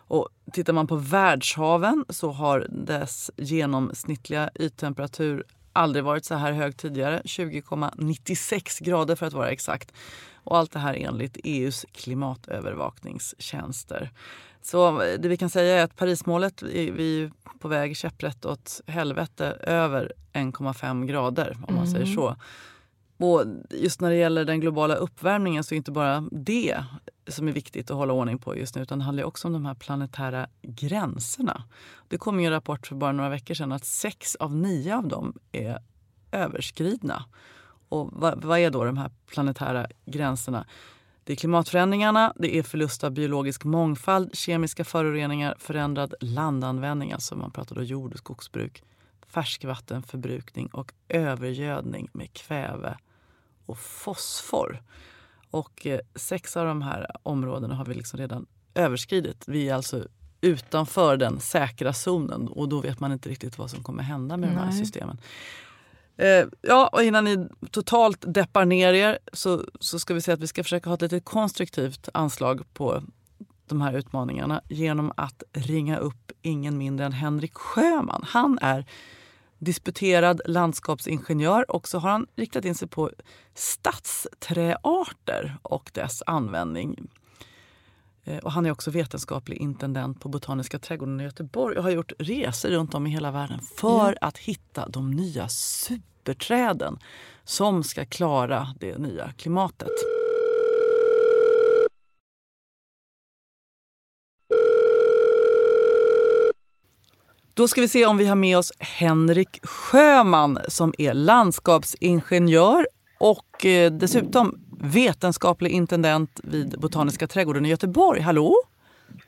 [0.10, 5.44] Och tittar man på världshaven så har dess genomsnittliga yttemperatur
[5.74, 7.22] aldrig varit så här hög tidigare.
[7.26, 9.94] 20,96 grader för att vara exakt.
[10.44, 14.12] Och allt det här enligt EUs klimatövervakningstjänster.
[14.62, 19.46] Så det vi kan säga är att Parismålet, vi är på väg käpprätt åt helvete
[19.64, 22.36] över 1,5 grader om man säger så.
[23.18, 26.84] Och just när det gäller den globala uppvärmningen så är inte bara det
[27.32, 29.66] som är viktigt att hålla ordning på just nu utan det handlar också om de
[29.66, 31.64] här planetära gränserna.
[32.08, 35.08] Det kom ju en rapport för bara några veckor sedan att sex av nio av
[35.08, 35.80] dem är
[36.32, 37.26] överskridna.
[37.90, 40.66] Och vad, vad är då de här planetära gränserna?
[41.24, 47.52] Det är klimatförändringarna, det är förlust av biologisk mångfald, kemiska föroreningar, förändrad landanvändning, alltså man
[47.52, 48.84] pratar då jord och skogsbruk,
[49.28, 52.98] färskvattenförbrukning och övergödning med kväve
[53.66, 54.82] och fosfor.
[55.52, 59.44] Och eh, sex av de här områdena har vi liksom redan överskridit.
[59.48, 60.08] Vi är alltså
[60.42, 64.50] utanför den säkra zonen och då vet man inte riktigt vad som kommer hända med
[64.50, 64.78] de här Nej.
[64.78, 65.22] systemen.
[66.18, 70.42] Eh, ja, och innan ni totalt deppar ner er så, så ska vi säga att
[70.42, 73.04] vi ska försöka ha ett lite konstruktivt anslag på
[73.66, 78.24] de här utmaningarna genom att ringa upp ingen mindre än Henrik Sjöman.
[78.28, 78.86] Han är
[79.60, 83.12] disputerad landskapsingenjör och så har han riktat in sig på
[83.54, 87.08] stadsträarter och dess användning.
[88.24, 92.12] Eh, Och han är också vetenskaplig intendent på Botaniska trädgården i Göteborg och har gjort
[92.20, 97.00] resor runt om i hela världen för att hitta de nya superträden
[97.44, 99.92] som ska klara det nya klimatet.
[107.60, 113.66] Då ska vi se om vi har med oss Henrik Sjöman som är landskapsingenjör och
[113.66, 118.22] eh, dessutom vetenskaplig intendent vid Botaniska trädgården i Göteborg.
[118.22, 118.56] Hallå?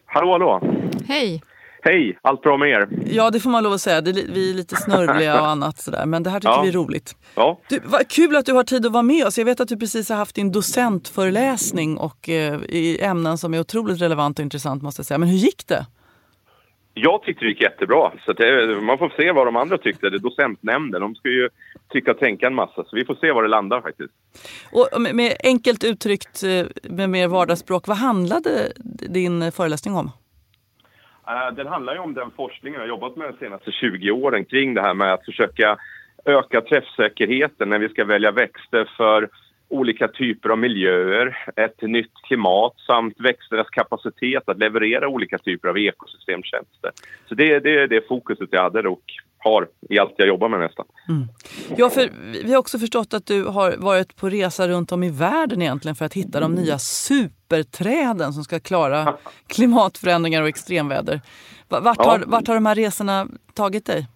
[0.05, 0.61] Hallå, hallå!
[1.07, 1.43] Hej!
[1.83, 2.19] Hej!
[2.21, 2.89] Allt bra med er?
[3.05, 4.01] Ja, det får man lov att säga.
[4.01, 6.05] Det vi är lite snörvliga och annat sådär.
[6.05, 6.61] Men det här tycker Ja.
[6.61, 7.15] vi är roligt.
[7.35, 9.37] Ja, Du, vad kul att du har tid att vara med oss.
[9.37, 13.59] Jag vet att du precis har haft din docentföreläsning och eh, i ämnen som är
[13.59, 15.17] otroligt relevant och intressant måste jag säga.
[15.17, 15.85] Men hur gick det?
[16.93, 18.11] Jag tyckte det gick jättebra.
[18.25, 20.09] Så det, man får se vad de andra tyckte.
[20.09, 21.01] Det är docentnämnden.
[21.01, 21.49] De ska ju
[21.89, 22.83] tycka och tänka en massa.
[22.83, 24.13] Så vi får se var det landar faktiskt.
[24.71, 28.71] Och med, med enkelt uttryckt eh, med mer vardagsspråk, vad handlade
[29.09, 30.11] din föreläsning om?
[31.27, 34.45] Eh, Den handlar ju om den forskning jag har jobbat med de senaste 20 åren
[34.45, 35.77] kring det här med att försöka
[36.25, 39.29] öka träffsäkerheten när vi ska välja växter för
[39.71, 45.77] olika typer av miljöer, ett nytt klimat samt växternas kapacitet att leverera olika typer av
[45.77, 46.91] ekosystemtjänster.
[47.29, 49.01] Så det, det är det fokuset jag hade och
[49.37, 50.85] har i allt jag jobbar med nästan.
[51.77, 52.09] Ja, för
[52.45, 55.95] vi har också förstått att du har varit på resa runt om i världen egentligen
[55.95, 61.21] för att hitta de nya superträden som ska klara klimatförändringar och extremväder.
[61.69, 62.03] Va- Vart Ja.
[62.11, 64.07] har, vart har de här resorna tagit dig?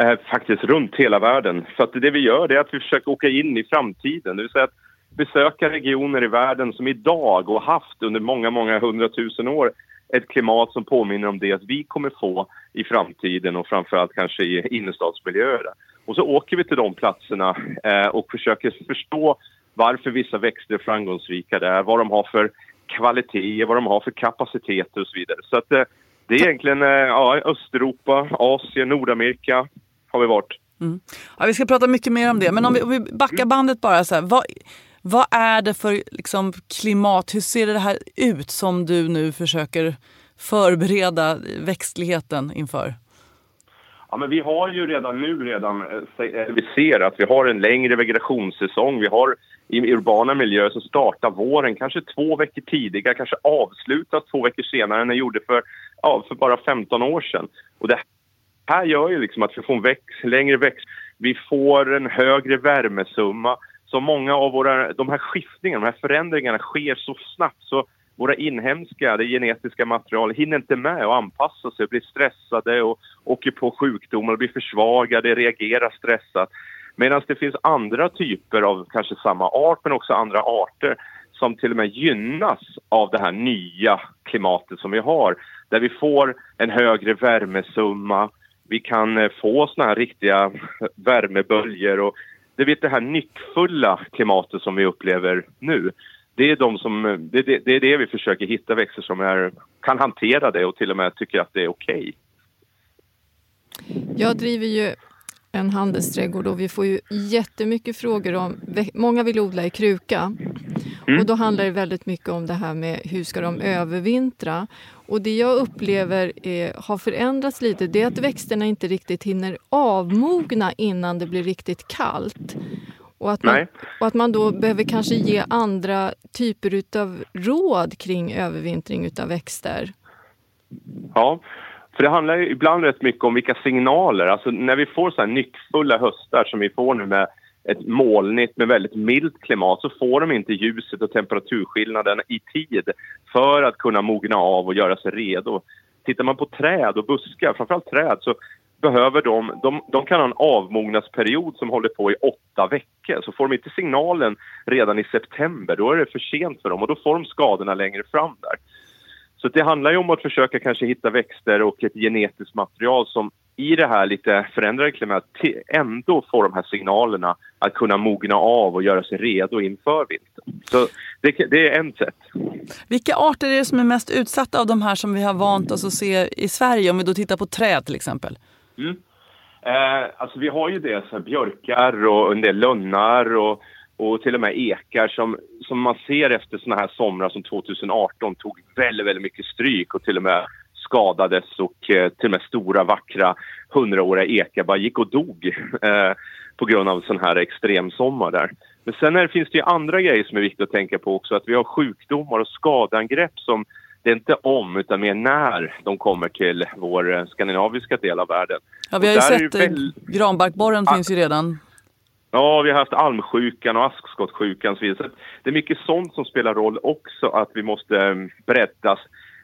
[0.00, 1.66] Eh, faktiskt runt hela världen.
[1.76, 4.36] För att det vi gör är att vi försöker åka in i framtiden.
[4.36, 4.74] Det vill säga att
[5.16, 9.72] besöka regioner i världen som idag och haft under många, många hundratusen år
[10.08, 14.42] ett klimat som påminner om det att vi kommer få i framtiden och framförallt kanske
[14.42, 15.62] i innerstadsmiljöer.
[16.04, 19.36] Och så åker vi till de platserna eh, och försöker förstå
[19.74, 22.50] varför vissa växter är framgångsrika där, vad de har för
[22.86, 25.38] kvaliteter, vad de har för kapaciteter och så vidare.
[25.42, 25.82] Så att eh,
[26.26, 29.68] Det är egentligen eh, ja, Östeuropa, Asien, Nordamerika
[30.16, 30.60] har vi varit.
[30.80, 31.00] Mm.
[31.38, 33.80] Ja, vi ska prata mycket mer om det, men om vi, om vi backar bandet
[33.80, 34.04] bara.
[34.04, 34.44] Så här, vad,
[35.02, 37.34] vad är det för liksom, klimat?
[37.34, 39.94] Hur ser det här ut som du nu försöker
[40.38, 42.94] förbereda växtligheten inför?
[44.10, 47.60] Ja, men vi har ju redan nu redan, eh, vi ser att vi har en
[47.60, 49.00] längre vegetationssäsong.
[49.00, 49.36] Vi har
[49.68, 55.02] i urbana miljöer så startar våren kanske två veckor tidigare, kanske avslutas två veckor senare
[55.02, 55.62] än den gjorde för,
[56.02, 57.48] ja, för bara 15 år sedan.
[57.78, 57.98] Och det
[58.66, 60.86] här gör ju liksom att vi får en väx, längre växt.
[61.18, 63.56] Vi får en högre värmesumma.
[63.86, 68.34] Så många av våra, de här skiftningarna, de här förändringarna sker så snabbt så våra
[68.34, 73.70] inhemska, det genetiska material hinner inte med att anpassa sig, blir stressade och åker på
[73.70, 76.50] sjukdomar, blir försvagade, reagerar stressat.
[76.96, 80.96] Medan det finns andra typer av kanske samma art men också andra arter
[81.32, 85.36] som till och med gynnas av det här nya klimatet som vi har.
[85.68, 88.30] Där vi får en högre värmesumma,
[88.68, 90.52] vi kan eh, få såna här riktiga
[90.94, 92.14] värmeböljor och
[92.56, 95.90] det, vet, det här nyckfulla klimatet som vi upplever nu.
[96.34, 97.02] Det är, de som,
[97.32, 100.76] det, det, det är det vi försöker hitta växter som är, kan hantera det och
[100.76, 101.98] till och med tycker att det är okej.
[101.98, 102.12] Okay.
[104.16, 104.94] Jag driver ju
[105.52, 108.60] en handelsträdgård och vi får ju jättemycket frågor om...
[108.94, 110.32] Många vill odla i kruka.
[111.06, 111.20] Mm.
[111.20, 114.66] Och då handlar det väldigt mycket om det här med hur ska de övervintra.
[115.08, 119.58] Och det jag upplever är, har förändrats lite det är att växterna inte riktigt hinner
[119.68, 122.56] avmogna innan det blir riktigt kallt.
[123.18, 123.66] Och att, man,
[124.00, 129.92] och att man då behöver kanske ge andra typer av råd kring övervintring av växter.
[131.14, 131.40] Ja,
[131.96, 134.26] för det handlar ibland rätt mycket om vilka signaler.
[134.26, 137.26] Alltså när vi får så här nyckfulla höstar som vi får nu med
[137.68, 142.90] ett molnigt med väldigt milt klimat så får de inte ljuset och temperaturskillnaden i tid
[143.32, 145.60] för att kunna mogna av och göra sig redo.
[146.04, 148.34] Tittar man på träd och buskar, framförallt träd, så
[148.80, 153.22] behöver de, de, de kan ha en avmognadsperiod som håller på i åtta veckor.
[153.22, 156.82] Så får de inte signalen redan i september, då är det för sent för dem
[156.82, 158.56] och då får de skadorna längre fram där.
[159.36, 163.30] Så det handlar ju om att försöka kanske hitta växter och ett genetiskt material som
[163.56, 168.74] i det här lite förändrade klimatet ändå får de här signalerna att kunna mogna av
[168.74, 170.60] och göra sig redo inför vintern.
[170.70, 170.88] Så
[171.20, 172.14] det, det, är ett sätt.
[172.88, 175.70] Vilka arter är det som är mest utsatta av de här som vi har vant
[175.70, 176.90] oss att se i Sverige?
[176.90, 178.38] Om vi då tittar på träd till exempel.
[178.78, 178.96] Mm.
[179.62, 183.62] Eh, alltså vi har ju det, så björkar och en del lönnar och
[183.96, 188.34] och till och med ekar som, som man ser efter såna här somrar som 2018
[188.34, 192.42] tog väldigt, väldigt mycket stryk och till och med skadades och eh, till och med
[192.42, 193.34] stora vackra
[193.68, 196.12] hundraåriga ekar bara gick och dog eh,
[196.56, 198.50] på grund av sån här extremsommar där.
[198.84, 201.34] Men sen är, finns det ju andra grejer som är viktigt att tänka på också,
[201.34, 203.64] att vi har sjukdomar och skadeangrepp som
[204.02, 208.28] det är inte om utan mer när de kommer till vår eh, skandinaviska del av
[208.28, 208.58] världen.
[208.90, 209.92] Ja, vi har ju sett väl...
[210.06, 211.58] granbarkborren finns ju redan.
[212.36, 215.08] Ja, vi har haft almsjukan och askskottsjukan och så vidare.
[215.08, 218.14] Så det är mycket sånt som spelar roll också, att vi måste eh,
[218.46, 218.98] bredda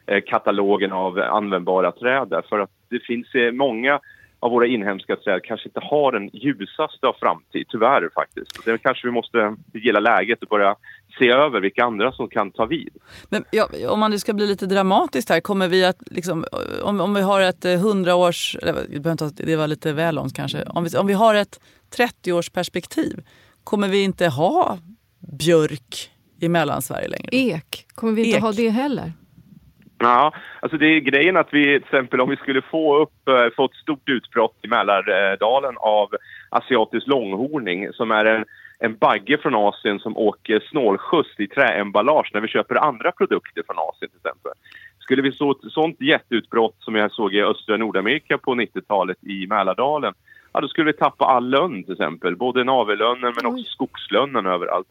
[0.07, 3.99] eh, katalogen av användbara träd för att det finns eh, många
[4.39, 8.65] av våra inhemska träd kanske inte har den ljusaste av framtid, tyvärr faktiskt.
[8.65, 10.75] Det kanske vi måste gilla läget och börja
[11.19, 12.97] se över vilka andra som kan ta vid.
[13.29, 16.45] Men ja, om man nu ska bli lite dramatiskt här, kommer vi att liksom,
[16.83, 18.57] om, om vi har ett hundraårs,
[19.33, 21.59] det var lite väl långt kanske, om vi, om vi har ett
[21.97, 23.23] 30-årsperspektiv
[23.63, 24.77] kommer vi inte ha
[25.39, 27.29] björk i Mellansverige längre.
[27.31, 28.43] Ek, kommer vi inte Ek.
[28.43, 29.11] ha det heller?
[29.99, 33.55] Ja, alltså det är grejen att vi till exempel om vi skulle få upp, eh,
[33.55, 36.09] få ett stort utbrott i Mälardalen av
[36.49, 38.45] asiatisk långhorning som är en,
[38.85, 43.79] en bagge från Asien som åker snålskjuts i träemballage när vi köper andra produkter från
[43.79, 44.51] Asien till exempel.
[44.99, 49.47] Skulle vi få ett sånt jätteutbrott som jag såg i östra Nordamerika på 90-talet i
[49.47, 50.13] Mälardalen
[50.53, 52.35] ja, då skulle vi tappa all lönn till exempel.
[52.35, 54.87] Både navellönnen men också skogslönnen överallt.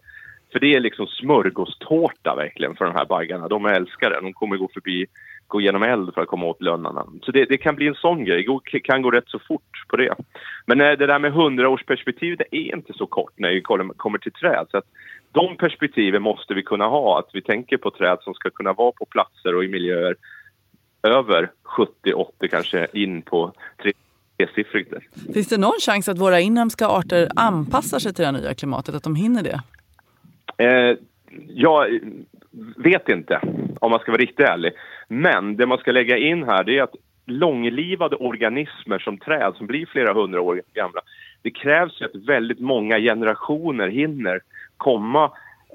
[0.52, 3.48] För det är liksom smörgåstårta verkligen för de här baggarna.
[3.48, 4.20] De älskar det.
[4.20, 5.06] De kommer gå förbi,
[5.52, 7.06] gå genom eld för att komma åt lönnarna.
[7.22, 8.46] Så det, det kan bli en sån grej.
[8.72, 10.14] Det kan gå rätt så fort på det.
[10.66, 13.60] Men det där med hundraårsperspektiv, det är inte så kort när vi
[13.96, 14.66] kommer till träd.
[14.70, 14.84] Så att
[15.32, 17.18] de perspektiven måste vi kunna ha.
[17.18, 20.16] Att vi tänker på träd som ska kunna vara på platser och i miljöer
[21.02, 21.50] över
[22.04, 23.52] 70-80 kanske in på
[24.38, 24.92] tresiffrigt.
[25.34, 29.02] Finns det någon chans att våra inhemska arter anpassar sig till det nya klimatet, att
[29.02, 29.60] de hinner det?
[30.64, 30.96] Eh,
[31.48, 32.00] jag
[32.76, 33.40] vet inte,
[33.80, 34.72] om man ska vara riktigt ärlig.
[35.12, 36.94] Men det man ska lägga in här det är att
[37.26, 41.00] långlivade organismer som träd som blir flera hundra år gamla,
[41.42, 44.40] det krävs att väldigt många generationer hinner
[44.76, 45.24] komma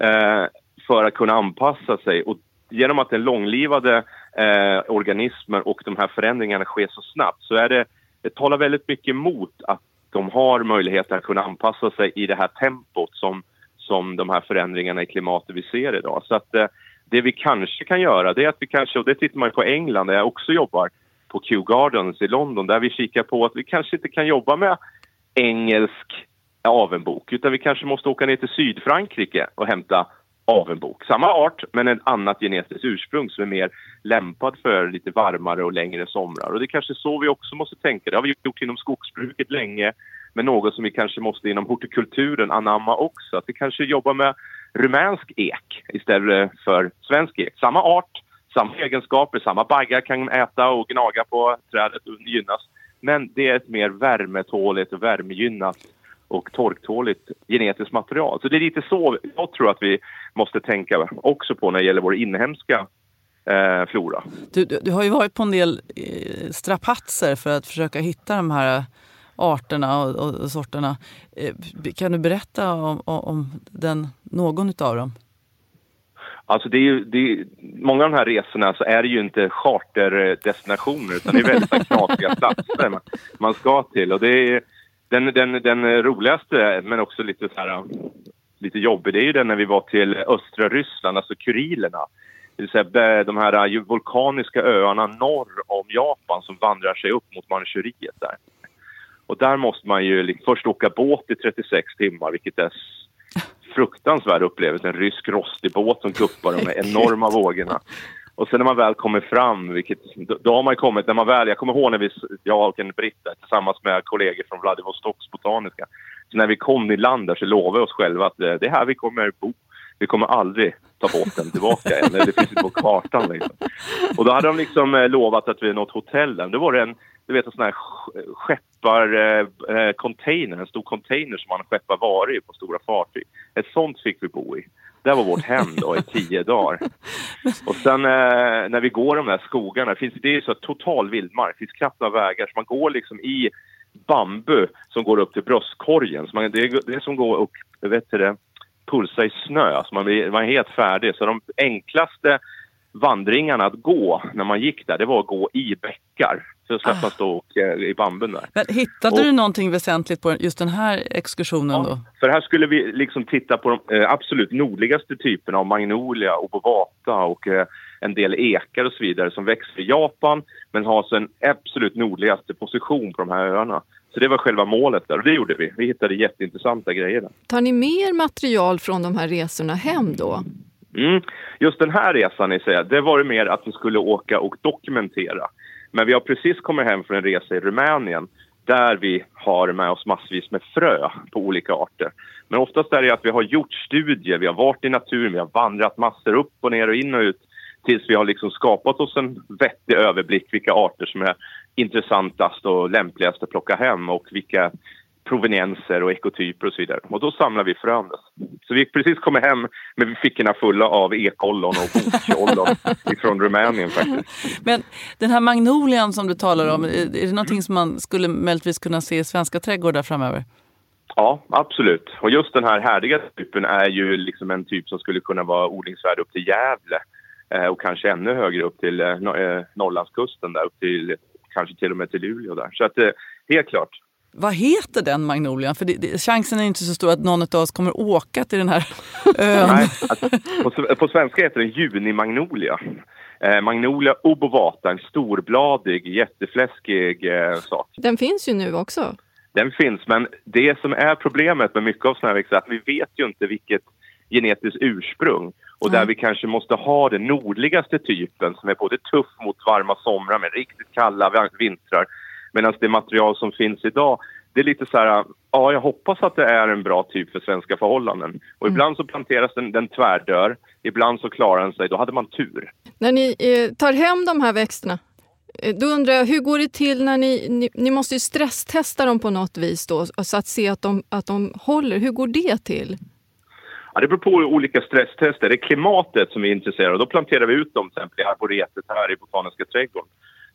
[0.00, 0.44] eh,
[0.86, 2.22] för att kunna anpassa sig.
[2.22, 2.38] Och
[2.70, 3.96] genom att den långlivade
[4.36, 7.84] eh, organismer och de här förändringarna sker så snabbt så är det,
[8.22, 12.34] det talar väldigt mycket emot att de har möjlighet att kunna anpassa sig i det
[12.34, 13.42] här tempot som,
[13.76, 16.22] som de här förändringarna i klimatet vi ser idag.
[16.24, 16.66] Så att eh,
[17.10, 19.62] det vi kanske kan göra det är att vi kanske, och det tittar man på
[19.62, 20.90] England där jag också jobbar,
[21.28, 24.56] på Kew Gardens i London där vi kikar på att vi kanske inte kan jobba
[24.56, 24.76] med
[25.34, 26.26] engelsk
[26.62, 30.06] avenbok utan vi kanske måste åka ner till Sydfrankrike och hämta
[30.44, 31.04] avenbok.
[31.04, 33.70] Samma art men ett annat genetiskt ursprung som är mer
[34.04, 36.52] lämpad för lite varmare och längre somrar.
[36.52, 38.10] Och det är kanske så vi också måste tänka.
[38.10, 39.92] Det har vi gjort inom skogsbruket länge
[40.34, 43.36] men något som vi kanske måste inom hortikulturen anamma också.
[43.36, 44.34] Att vi kanske jobbar med
[44.74, 47.54] rumänsk ek istället för svensk ek.
[47.60, 48.22] Samma art,
[48.54, 52.60] samma egenskaper, samma baggar kan äta och gnaga på trädet och gynnas.
[53.00, 55.76] Men det är ett mer värmetåligt och värmegynnat
[56.28, 58.38] och torktåligt genetiskt material.
[58.42, 59.98] Så det är lite så jag tror att vi
[60.34, 62.86] måste tänka också på när det gäller vår inhemska
[63.44, 64.22] eh, flora.
[64.52, 68.36] Du, du, du, har ju varit på en del eh, strapatser för att försöka hitta
[68.36, 68.84] de här
[69.38, 70.96] arterna och, och, och sorterna.
[71.36, 71.54] Eh,
[71.96, 75.12] kan du berätta om, om den, någon av dem?
[76.46, 79.20] Alltså det är ju, det är, många av de här resorna så är det ju
[79.20, 83.00] inte charterdestinationer utan det är väldigt knasiga platser man,
[83.38, 84.12] man ska till.
[84.12, 84.62] Och det är,
[85.08, 87.84] den, den, den roligaste, men också lite, så här,
[88.58, 92.06] lite jobbig, det är ju den när vi var till östra Ryssland, alltså Kurilerna.
[92.56, 97.50] Det vill säga de här vulkaniska öarna norr om Japan som vandrar sig upp mot
[97.50, 98.36] Manchuriet där.
[99.28, 102.72] Och där måste man ju först åka båt i 36 timmar, vilket är
[103.74, 104.88] fruktansvärd upplevelse.
[104.88, 107.80] En rysk rostig båt som guppar de enorma vågorna.
[108.34, 109.98] Och sen när man väl kommer fram, vilket,
[110.40, 112.10] då har man kommit, när man väl, jag kommer ihåg när vi,
[112.42, 115.86] jag och en britta tillsammans med kollegor från Vladivostoks botaniska.
[116.30, 118.70] Så när vi kom i land där så lovade vi oss själva att det är
[118.70, 119.52] här vi kommer bo.
[119.98, 123.56] Vi kommer aldrig ta båten tillbaka än, det finns inte på kartan liksom.
[124.16, 126.48] Och då hade de liksom eh, lovat att vi något hotell där.
[126.48, 126.94] Då var det en,
[127.28, 127.74] du vet en sån här
[128.34, 133.24] skepparcontainer, eh, eh, container, en stor container som man skeppar varor i på stora fartyg.
[133.54, 134.66] Ett sånt fick vi bo i.
[135.02, 136.78] Det var vårt hem då i tio dagar.
[137.66, 141.54] Och sen eh, när vi går de där skogarna, finns, det är så total vildmark,
[141.54, 143.50] det finns knappt några vägar, så man går liksom i
[144.06, 146.26] bambu som går upp till bröstkorgen.
[146.26, 148.36] Så man, det, är, det är som går upp, vet du det,
[148.86, 151.14] pulsa i snö, så man, blir, man är helt färdig.
[151.14, 152.38] Så de enklaste
[152.92, 156.42] vandringarna att gå när man gick där, det var att gå i bäckar.
[156.68, 158.46] Så slapp man stå och, eh, i bambun där.
[158.54, 161.98] Men hittade och, du någonting väsentligt på just den här exkursionen ja, då?
[162.20, 167.14] För här skulle vi liksom titta på de eh, absolut nordligaste typerna av magnolia, obovata
[167.14, 167.66] och eh,
[168.00, 170.42] en del ekar och så vidare som växer i Japan
[170.72, 173.82] men har så en absolut nordligaste position på de här öarna.
[174.14, 175.72] Så det var själva målet där och det gjorde vi.
[175.76, 177.30] Vi hittade jätteintressanta grejer där.
[177.46, 180.42] Tar ni mer material från de här resorna hem då?
[180.96, 181.22] Mm.
[181.60, 184.56] Just den här resan, i sig, det var det mer att vi skulle åka och
[184.60, 185.46] dokumentera.
[185.90, 188.28] Men vi har precis kommit hem från en resa i Rumänien
[188.64, 192.12] där vi har med oss massvis med frö på olika arter.
[192.48, 195.38] Men oftast är det att vi har gjort studier, vi har varit i naturen, vi
[195.38, 197.40] har vandrat massor upp och ner och in och ut
[197.84, 201.34] tills vi har liksom skapat oss en vettig överblick vilka arter som är
[201.74, 204.70] intressantast och lämpligast att plocka hem och vilka
[205.28, 207.00] provenienser och ekotyper och så vidare.
[207.02, 208.10] Och då samlar vi frön.
[208.66, 212.76] Så vi precis kommit hem med fickorna fulla av ekollon och bokollon
[213.20, 214.66] från Rumänien faktiskt.
[214.66, 214.82] Men
[215.18, 219.00] den här magnolian som du talar om, är det någonting som man skulle möjligtvis kunna
[219.00, 220.44] se i svenska trädgårdar framöver?
[221.16, 222.10] Ja, absolut.
[222.20, 225.68] Och just den här härdiga typen är ju liksom en typ som skulle kunna vara
[225.68, 226.98] odlingsvärd upp till Gävle
[227.54, 231.16] eh, och kanske ännu högre upp till eh, eh Norrlandskusten där upp till
[231.54, 232.70] kanske till och med till Luleå där.
[232.72, 232.92] Så att
[233.48, 233.90] helt klart.
[234.32, 235.74] Vad heter den magnolian?
[235.74, 238.58] För det, det, chansen är inte så stor att någon av oss kommer åka till
[238.58, 238.88] den här
[239.38, 239.68] ön.
[239.68, 240.28] Nej, alltså,
[240.62, 242.78] på, på, svenska heter den junimagnolia.
[243.40, 247.88] Eh, magnolia obovata, en storbladig, jättefläskig eh, sak.
[247.96, 249.16] Den finns ju nu också.
[249.52, 252.98] Den finns, men det som är problemet med mycket av här växter är att vi
[252.98, 253.82] vet ju inte vilket
[254.30, 255.52] genetiskt ursprung.
[255.78, 259.96] Och där vi kanske måste ha den nordligaste typen som är både tuff mot varma
[260.04, 262.06] somrar med riktigt kalla vintrar
[262.52, 264.18] Medan det material som finns idag,
[264.52, 267.40] det är lite så här, ja jag hoppas att det är en bra typ för
[267.40, 268.40] svenska förhållanden.
[268.58, 268.74] Och mm.
[268.74, 272.72] ibland så planteras den, den tvärdör, ibland så klarar den sig, då hade man tur.
[272.98, 274.98] När ni eh, tar hem de här växterna,
[275.62, 279.06] eh, då undrar jag, hur går det till när ni, ni, ni måste ju stresstesta
[279.06, 281.98] dem på något vis då, så att se att de, att de håller.
[281.98, 282.96] Hur går det till?
[283.94, 285.48] Ja, det beror på olika stresstester.
[285.48, 286.98] Det är klimatet som vi är intresserade av.
[286.98, 290.08] Då planterar vi ut dem till exempel i arboretet här i Botaniska trädgården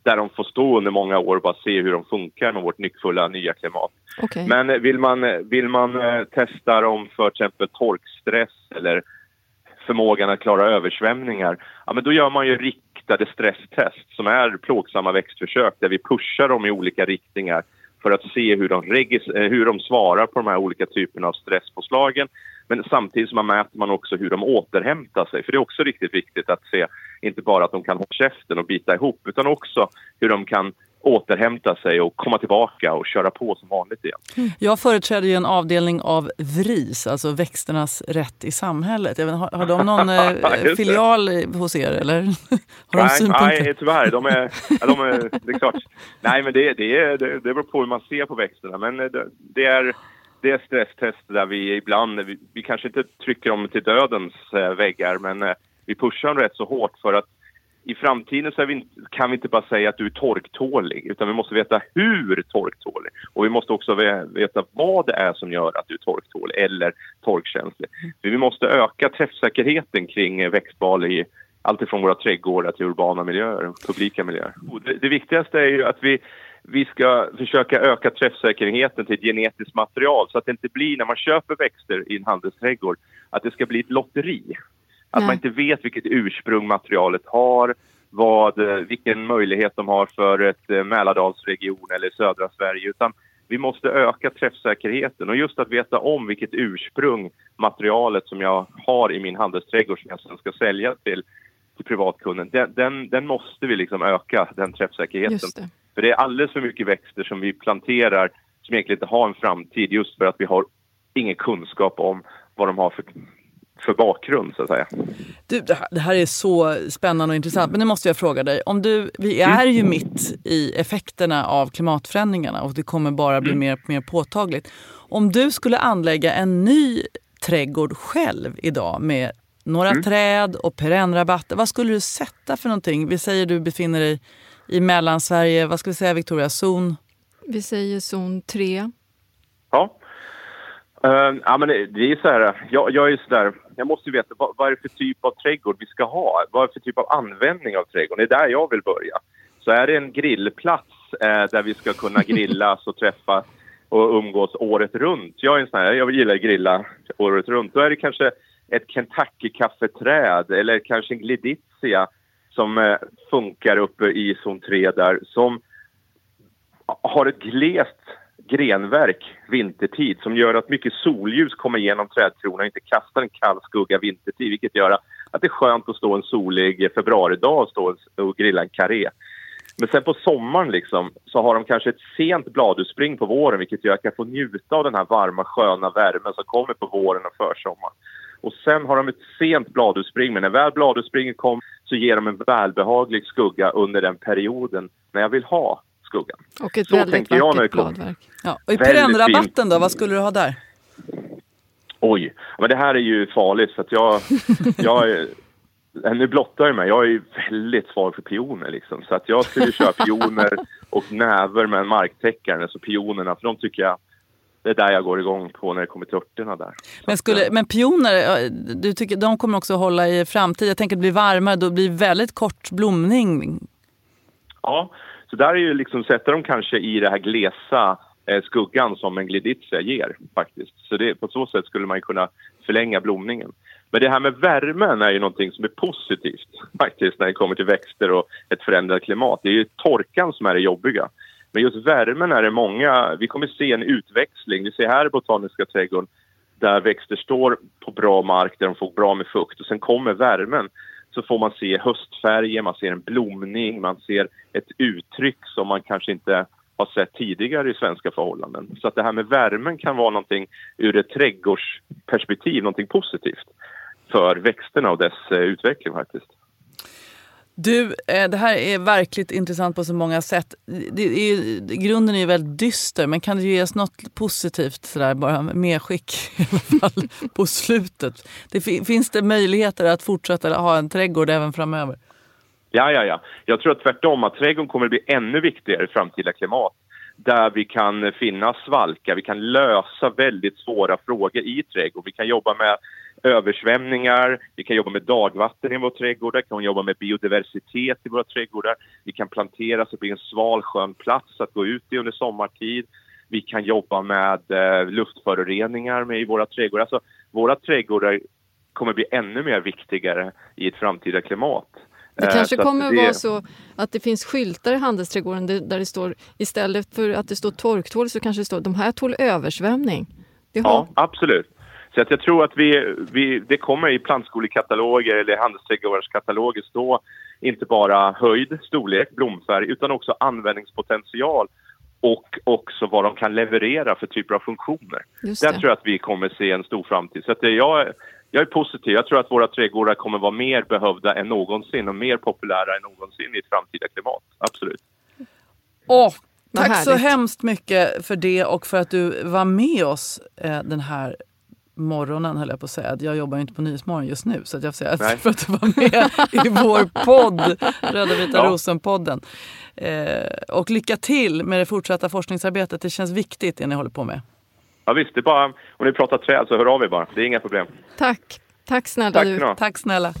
[0.04, 2.78] där de får stå under många år och bara se hur de funkar med vårt
[2.78, 3.90] nyckfulla nya klimat.
[4.22, 4.48] Okay.
[4.48, 9.02] Men vill man, vill man eh, testa dem för till exempel torkstress eller
[9.86, 15.12] förmågan att klara översvämningar, ja men då gör man ju riktade stresstest som är plågsamma
[15.12, 17.62] växtförsök där vi pushar dem i olika riktningar
[18.04, 21.32] för att se hur de, eh, hur de svarar på de här olika typerna av
[21.32, 22.28] stresspåslagen.
[22.68, 25.42] Men samtidigt så mäter man också hur de återhämtar sig.
[25.42, 26.86] För det är också riktigt viktigt att se,
[27.22, 29.88] inte bara att de kan hålla käften och bita ihop, utan också
[30.20, 30.72] hur de kan
[31.06, 34.18] återhämta sig och komma tillbaka och köra på som vanligt igen.
[34.58, 39.18] Jag företräder ju en avdelning av VRIS, alltså växternas rätt i samhället.
[39.18, 40.08] Vet, har, har de någon
[40.68, 42.22] eh, filial hos er eller?
[42.86, 44.10] har nej, de nej, tyvärr.
[44.10, 44.50] De är,
[44.86, 45.84] de är, det är klart.
[46.20, 48.78] Nej, men det, det, är, det, det beror på hur man ser på växterna.
[48.78, 49.94] Men det, det är
[50.44, 54.74] det är stresstest där vi ibland, vi, vi, kanske inte trycker dem till dödens eh,
[54.74, 55.54] väggar, men eh,
[55.86, 57.24] vi pushar dem rätt så hårt för att
[57.84, 61.34] i framtiden så vi, kan vi inte bara säga att du är torktålig, utan vi
[61.34, 63.12] måste veta hur torktålig.
[63.32, 63.94] Och vi måste också
[64.34, 66.92] veta vad det är som gör att du är torktålig eller
[67.24, 67.88] torkkänslig.
[68.22, 71.24] För vi måste öka träffsäkerheten kring växtval i
[71.62, 74.52] alltifrån våra trädgårdar till urbana miljöer, publika miljöer.
[74.84, 76.18] Det, det, viktigaste är ju att vi,
[76.62, 81.04] vi ska försöka öka träffsäkerheten till ett genetiskt material så att det inte blir, när
[81.04, 82.98] man köper växter i en handelsträdgård,
[83.30, 84.42] att det ska bli ett lotteri.
[85.14, 85.26] Att Nej.
[85.26, 87.74] man inte vet vilket ursprung materialet har,
[88.10, 92.88] vad, eh, vilken möjlighet de har för ett eh, Mälardalsregion eller södra Sverige.
[92.88, 93.12] Utan
[93.48, 99.12] vi måste öka träffsäkerheten och just att veta om vilket ursprung materialet som jag har
[99.12, 101.22] i min handelsträdgård som jag sen ska sälja till,
[101.76, 105.50] till privatkunden, den, den, den måste vi liksom öka, den träffsäkerheten.
[105.56, 105.68] Det.
[105.94, 108.30] För det är alldeles för mycket växter som vi planterar
[108.62, 110.64] som egentligen inte har en framtid just för att vi har
[111.14, 112.22] ingen kunskap om
[112.54, 113.04] vad de har för
[113.84, 114.86] för bakgrund så att säga.
[115.46, 115.60] Du,
[115.90, 117.70] det här är så spännande och intressant.
[117.70, 118.60] Men nu måste jag fråga dig.
[118.66, 123.52] Om du, vi är ju mitt i effekterna av klimatförändringarna och det kommer bara bli
[123.52, 123.60] mm.
[123.60, 124.72] mer mer påtagligt.
[125.08, 127.02] Om du skulle anlägga en ny
[127.46, 129.30] trädgård själv idag med
[129.64, 130.02] några mm.
[130.02, 131.56] träd och perennrabatter.
[131.56, 133.08] Vad skulle du sätta för någonting?
[133.08, 134.20] Vi säger du befinner dig
[134.68, 135.66] i Mellansverige.
[135.66, 136.48] Vad ska vi säga Victoria?
[136.48, 136.96] Zon?
[137.48, 138.90] Vi säger zon 3.
[139.70, 139.98] Ja.
[141.04, 144.12] Uh, ja, men det, är så här, jag, jag är så där, jag måste ju
[144.12, 146.44] veta vad, vad är det för typ av trädgård vi ska ha?
[146.50, 148.26] Vad är det för typ av användning av trädgården?
[148.28, 149.18] Det är där jag vill börja.
[149.60, 153.44] Så är det en grillplats eh, där vi ska kunna grillas och träffa
[153.88, 155.34] och umgås året runt.
[155.36, 156.84] Jag är en sån här, jag gillar att grilla
[157.18, 157.74] året runt.
[157.74, 158.30] Då är det kanske
[158.68, 162.06] ett Kentucky-kaffeträd eller kanske en glidizia
[162.50, 162.96] som eh,
[163.30, 165.60] funkar uppe i zon 3 där som
[166.86, 168.00] har ett glest
[168.48, 173.60] grenverk vintertid som gör att mycket solljus kommer igenom trädkronan och inte kastar en kall
[173.62, 174.90] skugga vintertid vilket gör
[175.30, 179.08] att det är skönt att stå en solig februaridag och stå och grilla en karré.
[179.78, 183.84] Men sen på sommaren liksom, så har de kanske ett sent bladutspring på våren vilket
[183.84, 186.86] gör att jag kan få njuta av den här varma sköna värmen som kommer på
[186.86, 187.94] våren och försommaren.
[188.40, 192.26] Och sen har de ett sent bladutspring men när väl bladutspringet kommer så ger de
[192.26, 195.82] en välbehaglig skugga under den perioden när jag vill ha
[196.14, 196.38] skuggan.
[196.60, 198.18] Och ett så väldigt vackert bladverk.
[198.42, 198.58] Ja.
[198.64, 200.54] Och i perennrabatten då, vad skulle du ha där?
[202.00, 204.20] Oj, men det här är ju farligt för att jag,
[204.76, 205.28] jag är,
[206.14, 209.02] nu blottar jag mig, jag är väldigt svag för pioner liksom.
[209.08, 210.50] Så att jag skulle köra pioner
[210.90, 213.98] och näver med en marktäckare, alltså pionerna, för de tycker jag
[214.62, 216.74] det är där jag går igång på när det kommer till örterna där.
[217.06, 220.68] Men, skulle, men pioner, du tycker, de kommer också hålla i framtiden?
[220.68, 223.60] Jag tänker att det blir varmare, då blir det väldigt kort blomning.
[224.62, 224.90] Ja,
[225.34, 229.18] så där är ju liksom, sätter de kanske i det här glesa eh, skuggan som
[229.18, 230.72] en glidizia ger faktiskt.
[230.76, 232.28] Så det, på så sätt skulle man kunna
[232.66, 233.52] förlänga blomningen.
[233.90, 237.54] Men det här med värmen är ju någonting som är positivt faktiskt när det kommer
[237.54, 239.40] till växter och ett förändrat klimat.
[239.42, 241.08] Det är ju torkan som är det jobbiga.
[241.52, 244.64] Men just värmen är det många, vi kommer se en utväxling.
[244.64, 246.06] Vi ser här i Botaniska trädgården
[246.60, 250.12] där växter står på bra mark där de får bra med fukt och sen kommer
[250.12, 250.68] värmen
[251.14, 255.82] så får man se höstfärger, man ser en blomning, man ser ett uttryck som man
[255.82, 256.46] kanske inte
[256.76, 258.76] har sett tidigare i svenska förhållanden.
[258.80, 260.46] Så att det här med värmen kan vara någonting
[260.76, 263.48] ur ett trädgårdsperspektiv, någonting positivt
[264.10, 266.26] för växterna och dess eh, utveckling faktiskt.
[267.56, 270.54] Du, eh, det här är verkligt intressant på så många sätt.
[270.92, 275.14] Det är, grunden är ju väldigt dyster, men kan du ge oss något positivt sådär,
[275.14, 278.28] bara medskick i alla fall på slutet?
[278.50, 281.96] Det, finns det möjligheter att fortsätta ha en trädgård även framöver?
[282.70, 283.20] Ja, ja, ja.
[283.44, 286.72] Jag tror att tvärtom att trädgården kommer att bli ännu viktigare i framtida klimat
[287.16, 292.02] där vi kan finna svalka, vi kan lösa väldigt svåra frågor i trädgården.
[292.04, 292.76] Vi kan jobba med
[293.22, 298.08] översvämningar, vi kan jobba med dagvatten i våra trädgårdar, vi kan jobba med biodiversitet i
[298.08, 298.74] våra trädgårdar.
[299.04, 302.12] Vi kan plantera så det blir en sval skön plats att gå ut i under
[302.12, 302.86] sommartid.
[303.28, 306.82] Vi kan jobba med eh, luftföroreningar med i våra trädgårdar.
[306.82, 307.00] Alltså,
[307.30, 308.20] våra trädgårdar
[308.72, 311.68] kommer bli ännu mer viktigare i ett framtida klimat
[312.16, 313.42] det Eh, kanske kommer att det- vara så
[313.76, 318.10] att det finns skyltar i handelsträdgården där det står istället för att det står torktål
[318.10, 320.06] så kanske det står de här tål översvämning.
[320.52, 321.46] Det har, Ja, absolut.
[321.94, 327.00] Så att jag tror att vi, vi, det kommer i plantskolekataloger eller handelsträdgårdskataloger stå
[327.40, 331.46] inte bara höjd, storlek, blomfärg utan också användningspotential
[332.00, 335.02] och också vad de kan leverera för typer av funktioner.
[335.22, 335.36] Där det.
[335.52, 337.24] tror jag att vi kommer se en stor framtid.
[337.24, 337.92] Så att jag,
[338.34, 338.92] jag är positiv.
[338.92, 342.82] Jag tror att våra trädgårdar kommer vara mer behövda än någonsin och mer populära än
[342.82, 344.22] någonsin i ett framtida klimat.
[344.38, 344.80] Absolut.
[345.86, 346.12] Åh,
[346.56, 350.80] tack så hemskt mycket för det och för att du var med oss eh, den
[350.80, 351.16] här
[351.74, 352.96] morgonen höll jag på att säga.
[353.00, 355.16] Jag jobbar ju inte på Nyhetsmorgon just nu så att jag får säga Nej.
[355.22, 356.10] för att du var med
[356.46, 358.44] i vår podd, Röda vita Ja.
[358.44, 359.20] rosen-podden.
[359.76, 362.80] Eh, och lycka till med det fortsatta forskningsarbetet.
[362.80, 364.20] Det känns viktigt det ni håller på med.
[364.84, 367.06] Ja, visst, det är bara, om ni pratar träd så hör av er bara.
[367.14, 367.66] Det är inga problem.
[367.98, 368.40] Tack.
[368.64, 369.44] Tack snälla Tack du.
[369.44, 369.54] ha.
[369.54, 370.12] Tack snälla.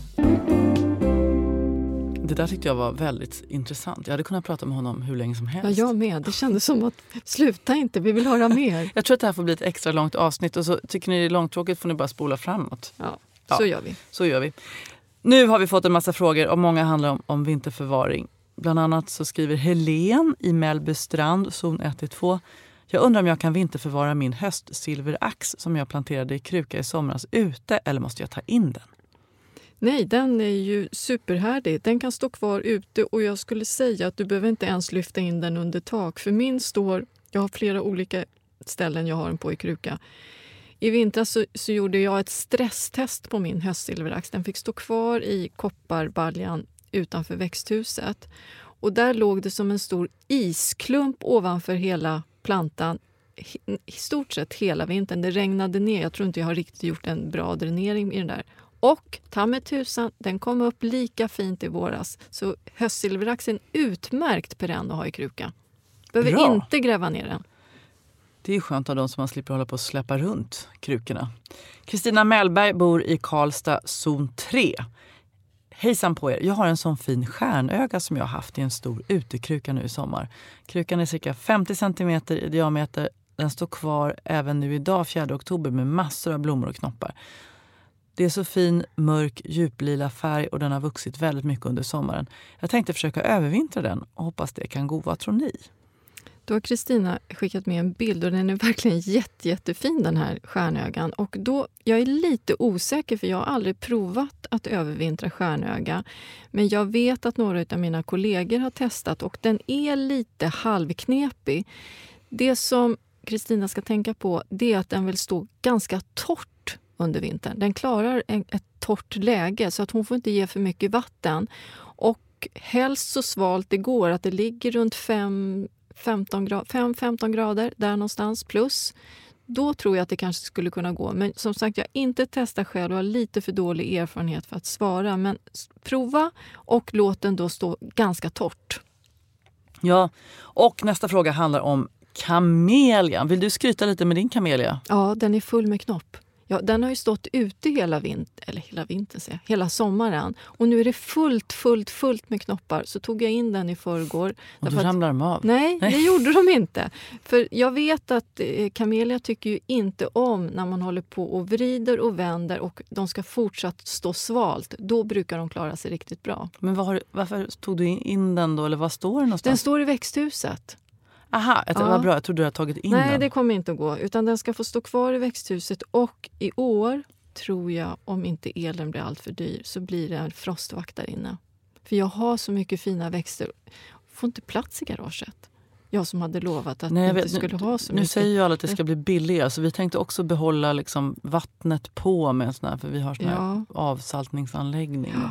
[2.26, 4.06] Det där tyckte jag var väldigt intressant.
[4.06, 5.78] Jag hade kunnat prata med honom hur länge som Ja, helst.
[5.78, 6.22] jag med.
[6.22, 6.94] Det kändes som att
[7.24, 8.90] sluta inte, vi vill höra mer.
[8.94, 11.18] Jag tror att det här får bli ett extra långt avsnitt och så tycker ni
[11.20, 12.92] det är långtråkigt får ni bara spola framåt.
[12.96, 13.56] Ja, Ja.
[13.56, 13.96] så gör vi.
[14.10, 14.52] Så gör vi.
[15.22, 18.28] Nu har vi fått en massa frågor och många handlar om, om vinterförvaring.
[18.56, 22.38] Bland annat så skriver Helen i Mellbystrand, zon 1-2.
[22.94, 27.26] Jag undrar om jag kan vinterförvara min höstsilverax som jag planterade i kruka i somras
[27.30, 28.82] ute eller måste jag ta in den?
[29.78, 31.82] Nej, den är ju superhärdig.
[31.82, 35.20] Den kan stå kvar ute och jag skulle säga att du behöver inte ens lyfta
[35.20, 36.18] in den under tak.
[36.18, 38.24] För min står, jag har flera olika
[38.66, 39.98] ställen jag har den på i kruka.
[40.80, 44.30] I vintras så, så gjorde jag ett stresstest på min höstsilverax.
[44.30, 48.28] Den fick stå kvar i kopparbaljan utanför växthuset.
[48.80, 52.98] Och där låg det som en stor isklump ovanför hela plantan
[53.86, 55.22] i stort sett hela vintern.
[55.22, 56.02] Det regnade ner.
[56.02, 58.44] Jag tror inte jag har riktigt gjort en bra dränering i den där.
[58.80, 62.18] Och ta mig tusan, den kom upp lika fint i våras.
[62.30, 65.52] Så höstsilverax är en utmärkt perenn att ha i kruka.
[66.12, 66.54] Behöver Bra.
[66.54, 67.42] inte gräva ner den.
[68.42, 71.30] Det är skönt av dem som man slipper hålla på och släppa runt krukorna.
[71.84, 74.74] Kristina Mellberg bor i Karlstad, zon 3.
[75.84, 76.38] Hejsan på er!
[76.42, 79.82] Jag har en sån fin stjärnöga som jag har haft i en stor utekruka nu
[79.82, 80.28] i sommar.
[80.66, 83.08] Krukan är cirka 50 cm i diameter.
[83.36, 87.14] Den står kvar även nu idag, 4 oktober, med massor av blommor och knoppar.
[88.14, 92.26] Det är så fin, mörk, djuplila färg och den har vuxit väldigt mycket under sommaren.
[92.60, 94.98] Jag tänkte försöka övervintra den och hoppas det kan gå.
[94.98, 95.52] Vad tror ni?
[96.44, 100.40] Då har Kristina skickat med en bild och den är verkligen jätte, jättefin den här
[100.42, 101.12] stjärnögan.
[101.12, 106.04] Och då, jag är lite osäker för jag har aldrig provat att övervintra stjärnöga.
[106.50, 111.66] Men jag vet att några av mina kollegor har testat och den är lite halvknepig.
[112.28, 117.20] Det som Kristina ska tänka på det är att den vill stå ganska torrt under
[117.20, 117.58] vintern.
[117.58, 121.46] Den klarar en, ett torrt läge så att hon får inte ge för mycket vatten.
[121.96, 127.74] Och helst så svalt det går, att det ligger runt 5 15 gra- 5-15 grader,
[127.76, 128.94] där någonstans plus.
[129.46, 131.12] Då tror jag att det kanske skulle kunna gå.
[131.12, 134.56] Men som sagt, jag har inte testat själv och har lite för dålig erfarenhet för
[134.56, 135.16] att svara.
[135.16, 135.38] Men
[135.82, 138.80] prova och låt den då stå ganska torrt.
[139.80, 143.28] Ja, och nästa fråga handlar om kamelian.
[143.28, 144.80] Vill du skryta lite med din kamelia?
[144.88, 146.16] Ja, den är full med knopp.
[146.46, 150.34] Ja, den har ju stått ute hela vintern, eller hela vintern säger jag, hela sommaren.
[150.42, 152.82] Och nu är det fullt, fullt, fullt med knoppar.
[152.86, 154.34] Så tog jag in den i förrgår.
[154.60, 155.44] Och då ramlar de av.
[155.44, 155.90] Nej, Nej.
[155.92, 156.90] det gjorde de inte.
[157.22, 161.48] För jag vet att eh, kamelia tycker ju inte om när man håller på och
[161.50, 164.74] vrider och vänder och de ska fortsatt stå svalt.
[164.78, 166.48] Då brukar de klara sig riktigt bra.
[166.58, 168.64] Men du- varför tog du in den då?
[168.66, 169.60] Eller var står den Den någonstans?
[169.60, 170.76] står i växthuset.
[171.34, 171.88] Aha, jag, Ja.
[171.88, 172.12] vad bra.
[172.12, 173.20] Jag trodde du hade tagit in Nej, den.
[173.20, 173.98] det kommer inte att gå.
[173.98, 177.02] Utan den ska få stå kvar i växthuset och i år
[177.34, 181.36] tror jag, om inte elen blir alltför dyr, så blir det en frostvakt där inne.
[181.84, 183.52] För jag har så mycket fina växter.
[184.12, 185.50] får inte plats i garaget.
[185.90, 187.30] Jag som hade lovat att Nej, inte vet.
[187.30, 188.10] skulle ha så nu mycket.
[188.10, 191.94] säger ju alla att det ska bli billigare så vi tänkte också behålla liksom vattnet
[191.94, 193.64] på med en sån här, för vi har sån här Ja.
[193.74, 195.12] avsaltningsanläggning.
[195.14, 195.30] Ja.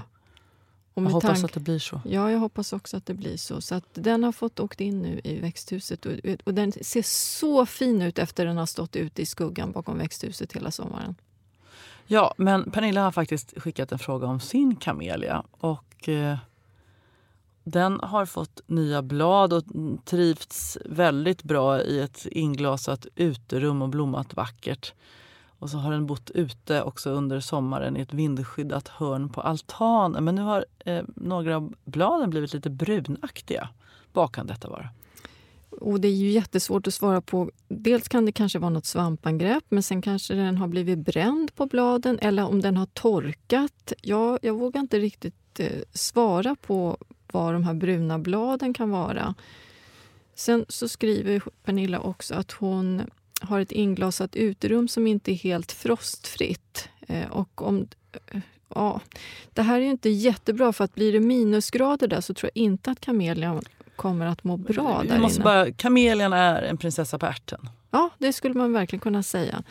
[0.94, 2.02] Jag hoppas tank- att det blir så.
[2.06, 3.62] Ja, jag hoppas också att det blir så.
[3.62, 6.12] Så att den har fått åkt in nu i växthuset och,
[6.44, 10.54] och den ser så fin ut efter den har stått ute i skuggan bakom växthuset
[10.54, 11.16] hela sommaren.
[12.08, 15.44] Ja, men Pernilla har faktiskt skickat en fråga om sin kamelia.
[15.52, 16.38] Och eh,
[17.64, 19.64] den har fått nya blad och
[20.06, 24.94] trivts väldigt bra i ett inglasat uterum och blommat vackert.
[25.64, 30.24] Och så har den bott ute också under sommaren i ett vindskyddat hörn på altanen.
[30.24, 33.70] Men nu har eh, några av bladen blivit lite brunaktiga.
[34.14, 34.89] Vad kan detta vara?
[35.70, 37.51] Och det är ju jättesvårt att svara på.
[37.68, 41.66] Dels kan det kanske vara något svampangrepp men sen kanske den har blivit bränd på
[41.66, 43.93] bladen eller om den har torkat.
[44.01, 46.97] Ja, jag vågar inte riktigt eh, svara på
[47.32, 49.36] vad de här bruna bladen kan vara.
[50.36, 53.01] Sen så skriver Pernilla också att hon
[53.44, 56.89] har ett inglasat uterum som inte är helt frostfritt.
[57.08, 57.88] Eh, och om,
[58.32, 58.41] eh,
[58.76, 59.02] ja,
[59.54, 62.91] det här är inte jättebra, för att blir det minusgrader där så tror jag inte
[62.91, 63.62] att kamelian
[63.96, 65.44] kommer att må bra där måste inne.
[65.44, 67.70] bara, kamelian är en prinsessa på ärten.
[67.91, 69.64] Ja, det skulle man verkligen kunna säga.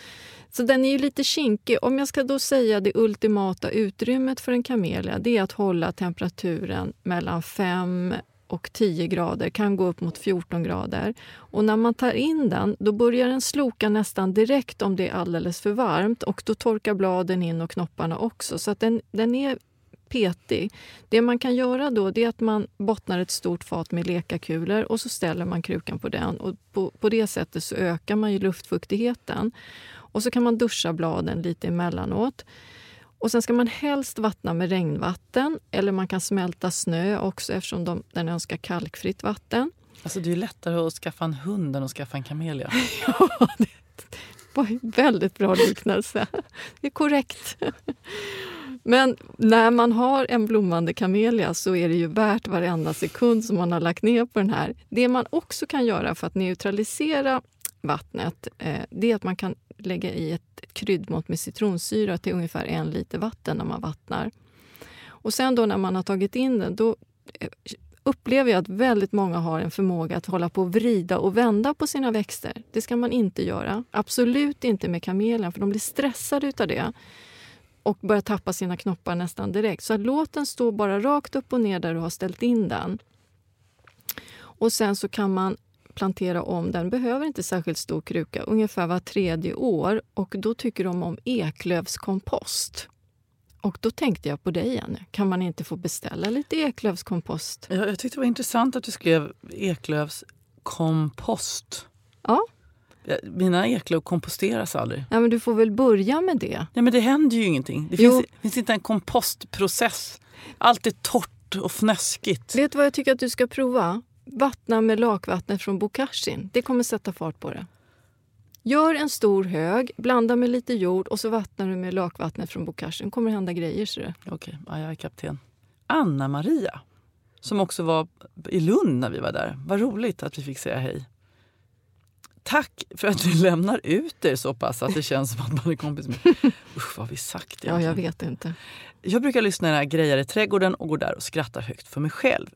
[0.50, 1.78] Så den är ju lite kinkig.
[1.82, 5.92] Om jag ska då säga det ultimata utrymmet för en kamelia, det är att hålla
[5.92, 8.14] temperaturen mellan 5
[8.52, 11.14] och 10 grader, kan gå upp mot 14 grader.
[11.34, 15.14] Och när man tar in den, då börjar den sloka nästan direkt om det är
[15.14, 18.58] alldeles för varmt och då torkar bladen in och knopparna också.
[18.58, 19.58] Så att den, den är
[20.08, 20.72] petig.
[21.08, 24.82] Det man kan göra då det är att man bottnar ett stort fat med lekakulor
[24.82, 26.36] och så ställer man krukan på den.
[26.36, 29.52] Och på, på det sättet så ökar man ju luftfuktigheten.
[30.12, 32.44] Och så kan man duscha bladen lite emellanåt.
[33.22, 37.84] Och sen ska man helst vattna med regnvatten eller man kan smälta snö också eftersom
[37.84, 39.70] de, den önskar kalkfritt vatten.
[40.02, 42.70] Alltså det är lättare att skaffa en hund än att skaffa en kamelia.
[43.06, 43.66] ja, det
[44.54, 46.26] var en väldigt bra liknelse.
[46.80, 47.56] Det är korrekt.
[48.82, 53.56] Men när man har en blommande kamelia så är det ju värt varenda sekund som
[53.56, 54.74] man har lagt ner på den här.
[54.88, 57.42] Det man också kan göra för att neutralisera
[57.82, 59.54] vattnet eh, det är att man kan
[59.86, 64.30] lägga i ett kryddmått med citronsyra till ungefär en liter vatten när man vattnar.
[65.06, 66.96] Och sen då när man har tagit in den, då
[67.40, 67.48] eh,
[68.02, 71.74] upplever jag att väldigt många har en förmåga att hålla på och vrida och vända
[71.74, 72.62] på sina växter.
[72.72, 73.84] Det ska man inte göra.
[73.90, 76.92] Absolut inte med kamelen, för de blir stressade utav det
[77.82, 79.82] och börjar tappa sina knoppar nästan direkt.
[79.82, 82.98] Så låt den stå bara rakt upp och ner där du har ställt in den.
[84.34, 85.56] Och sen så kan man
[85.94, 86.90] plantera om den.
[86.90, 90.02] Behöver inte särskilt stor kruka, ungefär var tredje år.
[90.14, 92.88] Och då tycker de om eklövskompost.
[93.60, 94.98] Och då tänkte jag på dig, Jenny.
[95.10, 97.66] Kan man inte få beställa lite eklövskompost?
[97.70, 101.86] Ja, jag tyckte det var intressant att du skrev eklövskompost.
[102.22, 102.40] Ja.
[103.22, 105.04] Mina eklöv komposteras aldrig.
[105.10, 106.66] ja, men du får väl börja med det.
[106.72, 107.88] Ja, men det händer ju ingenting.
[107.90, 110.20] Det finns, finns inte en kompostprocess.
[110.58, 112.54] Allt är torrt och fnöskigt.
[112.54, 114.02] Vet du vad jag tycker att du ska prova?
[114.24, 116.50] Vattna med lakvattnet från bokashin.
[116.52, 117.66] Det kommer sätta fart på det.
[118.62, 122.64] Gör en stor hög, blanda med lite jord och så vattnar du med lakvattnet från
[122.64, 123.10] bokashin.
[123.10, 123.86] kommer det hända grejer.
[123.86, 124.30] ser du.
[124.34, 125.38] Okej, ja, jag är kapten.
[125.86, 126.80] Anna-Maria,
[127.40, 128.08] som också var
[128.48, 129.58] i Lund när vi var där.
[129.66, 131.04] Vad roligt att vi fick säga hej.
[132.42, 135.72] Tack för att du lämnar ut er så pass att det känns som att man
[135.72, 136.18] är kompis med...
[136.76, 138.12] Usch, vad har vi sagt Ja, jag egentligen?
[138.12, 138.54] vet inte.
[139.02, 142.00] Jag brukar lyssna när jag grejar i trädgården och går där och skrattar högt för
[142.00, 142.46] mig själv.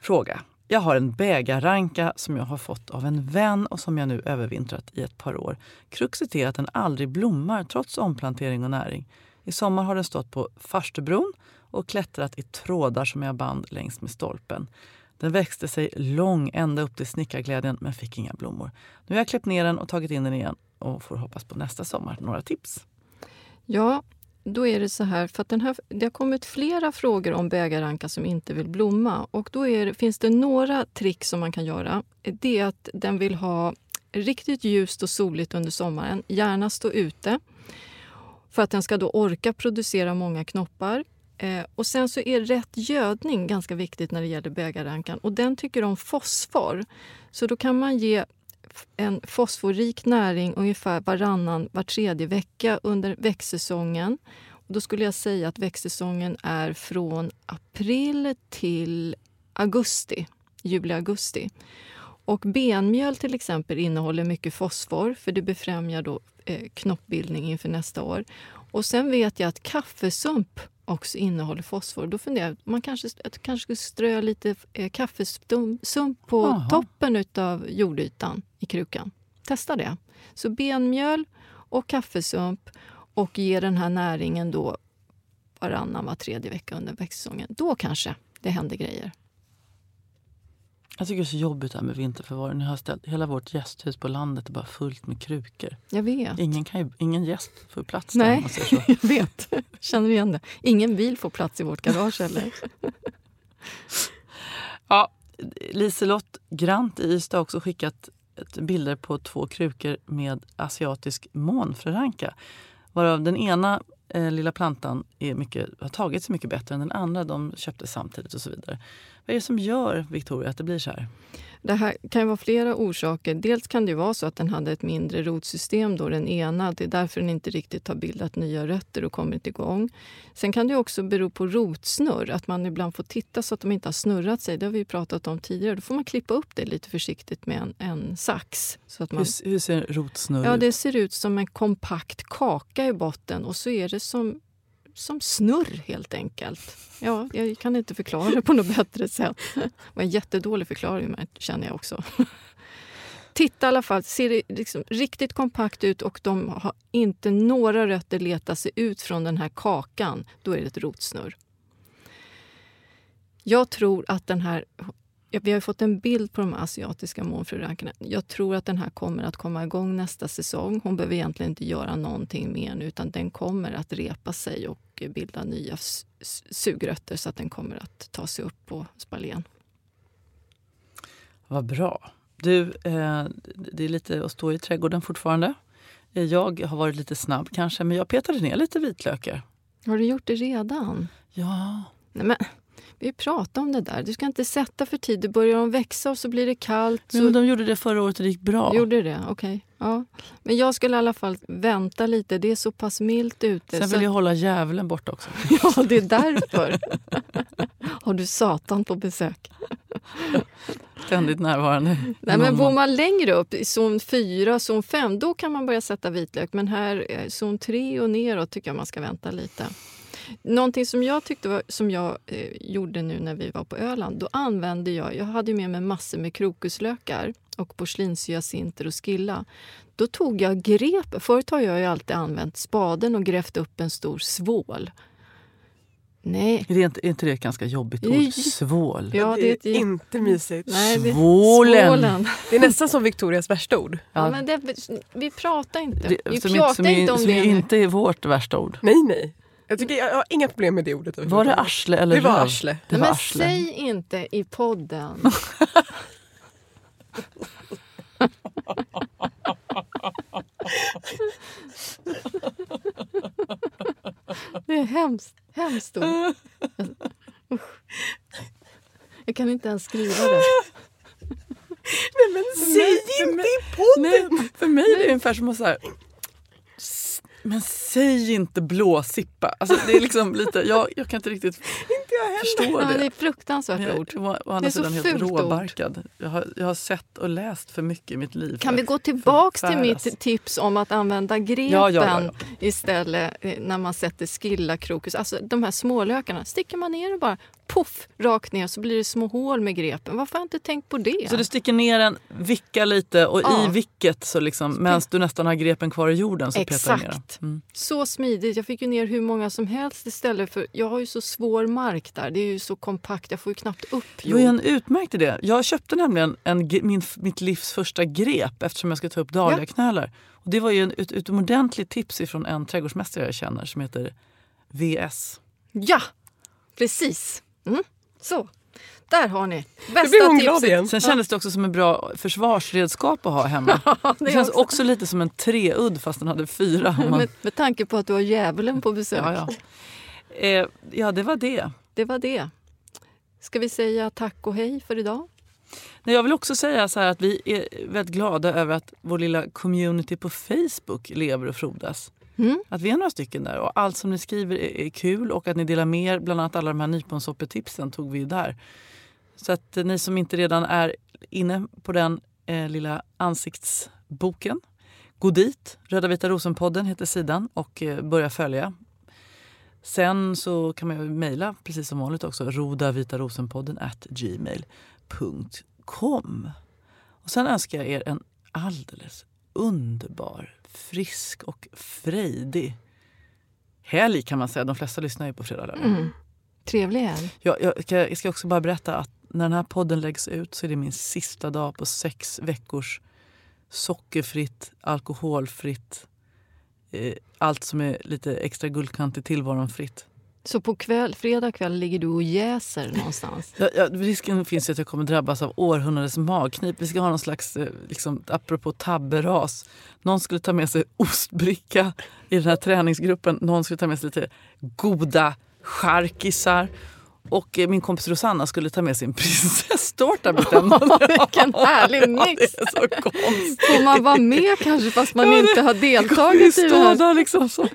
[0.00, 0.40] Fråga.
[0.70, 4.22] Jag har en bägarranka som jag har fått av en vän och som jag nu
[4.24, 5.56] övervintrat i ett par år.
[5.88, 9.08] Kruxet är att den aldrig blommar trots omplantering och näring.
[9.44, 11.32] I sommar har den stått på farstubron
[11.70, 14.68] och klättrat i trådar som jag band längs med stolpen.
[15.18, 18.70] Den växte sig lång ända upp till snickarglädjen men fick inga blommor.
[19.06, 21.58] Nu har jag kläppt ner den och tagit in den igen och får hoppas på
[21.58, 22.16] nästa sommar.
[22.20, 22.86] Några tips?
[23.66, 24.02] Ja,
[24.44, 27.48] då är det så här, för att den här, det har kommit flera frågor om
[27.48, 29.26] bägaranka som inte vill blomma.
[29.30, 32.02] Och då är finns det några trick som man kan göra.
[32.22, 33.74] Det är att den vill ha
[34.12, 37.40] riktigt ljust och soligt under sommaren, gärna stå ute.
[38.50, 41.04] För att den ska då orka producera många knoppar.
[41.38, 45.18] Eh, och sen så är rätt gödning ganska viktigt när det gäller bägarankan.
[45.18, 46.84] Och den tycker om fosfor.
[47.30, 48.24] Så då kan man ge
[48.96, 54.18] en fosforrik näring ungefär varannan, var tredje vecka under växtsäsongen.
[54.50, 59.16] Och då skulle jag säga att växtsäsongen är från april till
[59.52, 60.26] augusti,
[60.62, 61.50] juli-augusti.
[62.24, 68.02] Och benmjöl till exempel innehåller mycket fosfor för det befrämjar då eh, knoppbildning inför nästa
[68.02, 68.24] år.
[68.70, 72.06] Och sen vet jag att kaffesump också innehåller fosfor.
[72.06, 76.70] Då funderar jag, man kanske, att kanske skulle strö lite eh, kaffesump på Aha.
[76.70, 79.10] toppen av jordytan i krukan.
[79.46, 79.96] Testa det.
[80.34, 82.70] Så benmjöl och kaffesump
[83.14, 84.76] och ge den här näringen då
[85.58, 87.46] varannan, var tredje vecka under växtsäsongen.
[87.50, 89.12] Då kanske det händer grejer.
[90.98, 92.60] Jag tycker det är så jobbigt här med vinterförvaring.
[92.60, 95.76] Jag har ställt, hela vårt gästhus på landet är bara fullt med krukor.
[95.90, 96.38] Jag vet.
[96.38, 98.24] Ingen, kan ju, ingen gäst får plats där.
[98.24, 98.46] Nej.
[98.86, 99.54] Jag vet.
[99.80, 100.40] Känner igen det.
[100.62, 102.52] Ingen bil får plats i vårt garage heller.
[104.88, 105.08] Ja,
[105.72, 108.08] Liselott Grant i Ystad har också skickat
[108.60, 112.34] bilder på två krukor med asiatisk månfröranka.
[112.92, 116.92] Varav den ena eh, lilla plantan är mycket, har tagit sig mycket bättre än den
[116.92, 117.24] andra.
[117.24, 118.78] De köptes samtidigt och så vidare.
[119.28, 121.06] Vad är det som gör, Victoria, att det blir så här?
[121.62, 123.34] Det här kan ju vara flera orsaker.
[123.34, 126.72] Dels kan det vara så att den hade ett mindre rotsystem, då, den ena.
[126.72, 129.90] Det är därför den inte riktigt har bildat nya rötter och kommit igång.
[130.34, 133.72] Sen kan det också bero på rotsnurr, att man ibland får titta så att de
[133.72, 134.58] inte har snurrat sig.
[134.58, 135.74] Det har vi pratat om tidigare.
[135.74, 138.78] Då får man klippa upp det lite försiktigt med en, en sax.
[138.86, 140.60] Så att man, hur, hur ser rotsnurr ja, ut?
[140.60, 144.40] det ser ut som en kompakt kaka i botten och så är det som
[144.98, 146.76] som snurr helt enkelt.
[147.00, 149.36] Ja, jag kan inte förklara det på något bättre sätt.
[149.54, 152.02] Det var en jättedålig förklaring känner jag också.
[153.32, 157.86] Titta i alla fall, ser det liksom riktigt kompakt ut och de har inte några
[157.86, 161.36] rötter letat sig ut från den här kakan, då är det ett rotsnurr.
[163.42, 164.64] Jag tror att den här
[165.30, 167.92] vi har fått en bild på de asiatiska månfrurankarna.
[167.98, 170.80] Jag tror att den här kommer att komma igång nästa säsong.
[170.84, 174.78] Hon behöver egentligen inte göra någonting mer nu utan den kommer att repa sig och
[175.00, 175.76] bilda nya
[176.50, 179.44] sugrötter så att den kommer att ta sig upp på spaljen.
[181.48, 182.10] Vad bra.
[182.36, 183.26] Du, eh,
[183.72, 185.54] det är lite att stå i trädgården fortfarande.
[186.12, 189.42] Eh, jag har varit lite snabb kanske, men jag petade ner lite vitlökar.
[189.86, 191.08] Har du gjort det redan?
[191.30, 191.82] Ja.
[192.12, 192.36] Nej, men
[192.98, 194.02] vi pratade om det där.
[194.02, 195.20] Du ska inte sätta för tid.
[195.20, 197.02] Du börjar de växa och så blir det kallt.
[197.08, 197.22] Så...
[197.22, 198.74] Men de gjorde det förra året och det gick bra.
[198.74, 199.18] Gjorde det?
[199.28, 199.32] Okej.
[199.32, 199.60] Okay.
[199.78, 200.04] Ja.
[200.42, 202.38] Men jag skulle i alla fall vänta lite.
[202.38, 203.78] Det är så pass milt ute.
[203.78, 204.04] Sen vill så...
[204.04, 205.30] jag hålla djävulen borta också.
[205.62, 206.78] ja, det är därför.
[208.02, 209.50] Har du Satan på besök?
[211.06, 211.96] Ständigt närvarande.
[212.20, 215.80] Nej, men bor man längre upp, i zon 4, zon 5, då kan man börja
[215.80, 216.52] sätta vitlök.
[216.52, 219.66] Men här, eh, zon 3 och neråt, tycker jag man ska vänta lite.
[220.42, 224.18] Någonting som jag tyckte var, som jag eh, gjorde nu när vi var på Öland,
[224.18, 229.44] då använde jag, jag hade med mig massor med krokuslökar och porslinshyacinter och skilla.
[229.96, 233.90] Då tog jag grep, förut har jag ju alltid använt spaden och grävt upp en
[233.90, 234.90] stor svål.
[236.22, 236.66] Nej.
[236.68, 238.32] Är, det inte, är inte det ett ganska jobbigt ord?
[238.32, 239.10] Svål?
[239.14, 240.68] Ja, det är, är inte mysigt.
[240.72, 241.88] Nej, det, svålen.
[241.88, 242.28] svålen!
[242.50, 243.98] Det är nästan som Victorias värsta ord.
[244.12, 244.24] Ja.
[244.24, 244.60] ja men det,
[245.12, 246.08] vi pratar inte.
[246.08, 247.44] Det, vi som pratar inte, som, inte om som det.
[247.44, 248.78] inte är vårt värsta ord.
[248.82, 249.34] Nej, nej.
[249.68, 251.18] Jag, tycker, jag har inga problem med det ordet.
[251.18, 252.76] Var det arsle eller Det var arsle.
[252.88, 253.44] Det var men arsle.
[253.44, 255.22] säg inte i podden.
[264.66, 265.34] det är hemskt.
[265.52, 266.04] Hemskt ord.
[269.26, 270.42] Jag kan inte ens skriva det.
[272.14, 272.44] Nej men
[272.74, 274.28] säg inte i podden!
[274.30, 275.76] Nej, för mig är det ungefär som att så här,
[277.42, 279.54] men säg inte blåsippa.
[279.60, 281.56] Alltså, det är liksom lite, jag, jag kan inte riktigt
[282.00, 282.92] inte jag förstå det.
[282.92, 284.14] Ja, det är fruktansvärt jag, ord.
[284.16, 286.02] Å, å andra sidan helt råbarkad.
[286.18, 288.58] Jag har, jag har sett och läst för mycket i mitt liv.
[288.58, 293.36] Kan vi gå tillbaka till mitt tips om att använda grepen ja, ja, ja, istället
[293.40, 295.14] eh, när man sätter skillakrokus?
[295.14, 297.36] Alltså de här smålökarna, sticker man ner och bara
[297.68, 300.16] poff, rakt ner så blir det små hål med grepen.
[300.16, 301.30] Varför har jag inte tänkt på det?
[301.30, 303.64] Så du sticker ner den, vickar lite och ja.
[303.64, 306.84] i vicket så liksom, medan du nästan har grepen kvar i jorden så Exakt.
[306.84, 307.48] petar du ner den.
[307.48, 307.62] Mm.
[307.72, 308.56] Så smidigt.
[308.56, 311.66] Jag fick ju ner hur många som helst istället för jag har ju så svår
[311.66, 312.30] mark där.
[312.30, 313.30] Det är ju så kompakt.
[313.30, 314.38] Jag får ju knappt upp jord.
[314.38, 315.38] Det var en utmärkt idé.
[315.42, 320.02] Jag köpte nämligen en, min, mitt livs första grep eftersom jag ska ta upp dahliaknölar.
[320.02, 320.10] Ja.
[320.32, 324.14] Och det var ju ett utomordentligt tips från en trädgårdsmästare jag känner som heter
[324.68, 325.40] VS.
[325.72, 326.00] Ja,
[326.78, 327.42] precis.
[327.66, 327.82] Mm.
[328.20, 328.48] Så,
[329.08, 329.66] där har ni.
[329.94, 330.90] Bästa tipset.
[330.90, 333.80] Sen kändes det också som en bra försvarsredskap att ha hemma.
[334.02, 334.60] Ja, det, det känns också.
[334.60, 334.82] också.
[334.82, 336.96] lite som en treudd fast den hade fyra.
[336.98, 337.18] Man...
[337.18, 339.24] med, med tanke på att du har djävulen på besök.
[339.24, 339.48] Ja, ja.
[340.36, 341.70] Eh, ja, det var det.
[341.94, 342.48] Det var det.
[343.40, 345.28] Ska vi säga tack och hej för idag?
[346.04, 349.50] Nej, jag vill också säga så att vi är väldigt glada över att vår lilla
[349.50, 352.12] community på Facebook lever och frodas.
[352.38, 352.62] Mm.
[352.68, 355.48] Att vi är några stycken där och allt som ni skriver är, är kul och
[355.48, 356.18] att ni delar med er.
[356.18, 358.56] Bland annat alla de här nyponsoppetipsen tog vi där.
[359.36, 360.96] Så att eh, ni som inte redan är
[361.30, 364.60] inne på den eh, lilla ansiktsboken,
[365.18, 365.78] gå dit.
[365.84, 368.72] Röda vita rosen-podden heter sidan och eh, börja följa.
[369.82, 372.50] Sen så kan man ju mejla precis som vanligt också.
[372.50, 374.70] rodavitarosenpodden at gmail.com.
[377.22, 378.22] Och sen önskar jag er en
[378.52, 382.76] alldeles underbar frisk och frejdig
[383.82, 384.64] helg kan man säga.
[384.64, 385.86] De flesta lyssnar ju på fredag lördag.
[385.86, 386.08] Mm.
[386.64, 387.30] Trevlig helg.
[387.40, 390.54] Jag, jag, ska, jag ska också bara berätta att när den här podden läggs ut
[390.54, 393.00] så är det min sista dag på sex veckors
[393.70, 396.06] sockerfritt, alkoholfritt,
[396.90, 400.06] eh, allt som är lite extra guldkant i tillvaron fritt.
[400.44, 403.52] Så på kväll, fredag kväll ligger du och jäser någonstans?
[403.56, 406.76] Ja, ja, risken finns att jag kommer drabbas av århundradets magknip.
[406.78, 409.64] Vi ska ha någon slags, eh, liksom, apropå tabberas.
[410.02, 411.92] Någon skulle ta med sig ostbricka
[412.28, 413.38] i den här träningsgruppen.
[413.40, 414.28] Någon skulle ta med sig lite
[414.60, 416.68] goda charkisar.
[417.30, 420.32] Och eh, min kompis Rosanna skulle ta med sin prinsesstårta
[421.08, 422.52] Vilken härlig mix!
[422.52, 423.66] Det är så konstigt.
[423.66, 427.14] Får man vara med kanske fast man inte har deltagit i det här?
[427.14, 427.68] liksom så.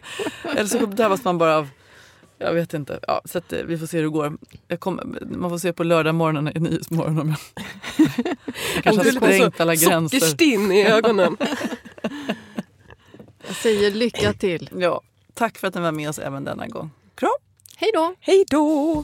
[0.43, 1.69] Eller så drabbas man bara av
[2.37, 2.99] jag vet inte.
[3.07, 4.37] Ja, så att, eh, vi får se hur det går.
[4.67, 7.37] Jag kommer, man får se på lördagmorgonen i Nyhetsmorgon om jag,
[8.75, 10.19] jag kanske har Du är lite sprängt alla gränser.
[10.19, 11.37] Sockerstinn i ögonen.
[13.47, 14.69] Jag säger lycka till.
[14.77, 15.01] Ja,
[15.33, 16.91] tack för att ni var med oss även denna gång.
[17.15, 17.29] Kram!
[17.77, 18.15] Hej då!
[18.19, 19.03] Hej då!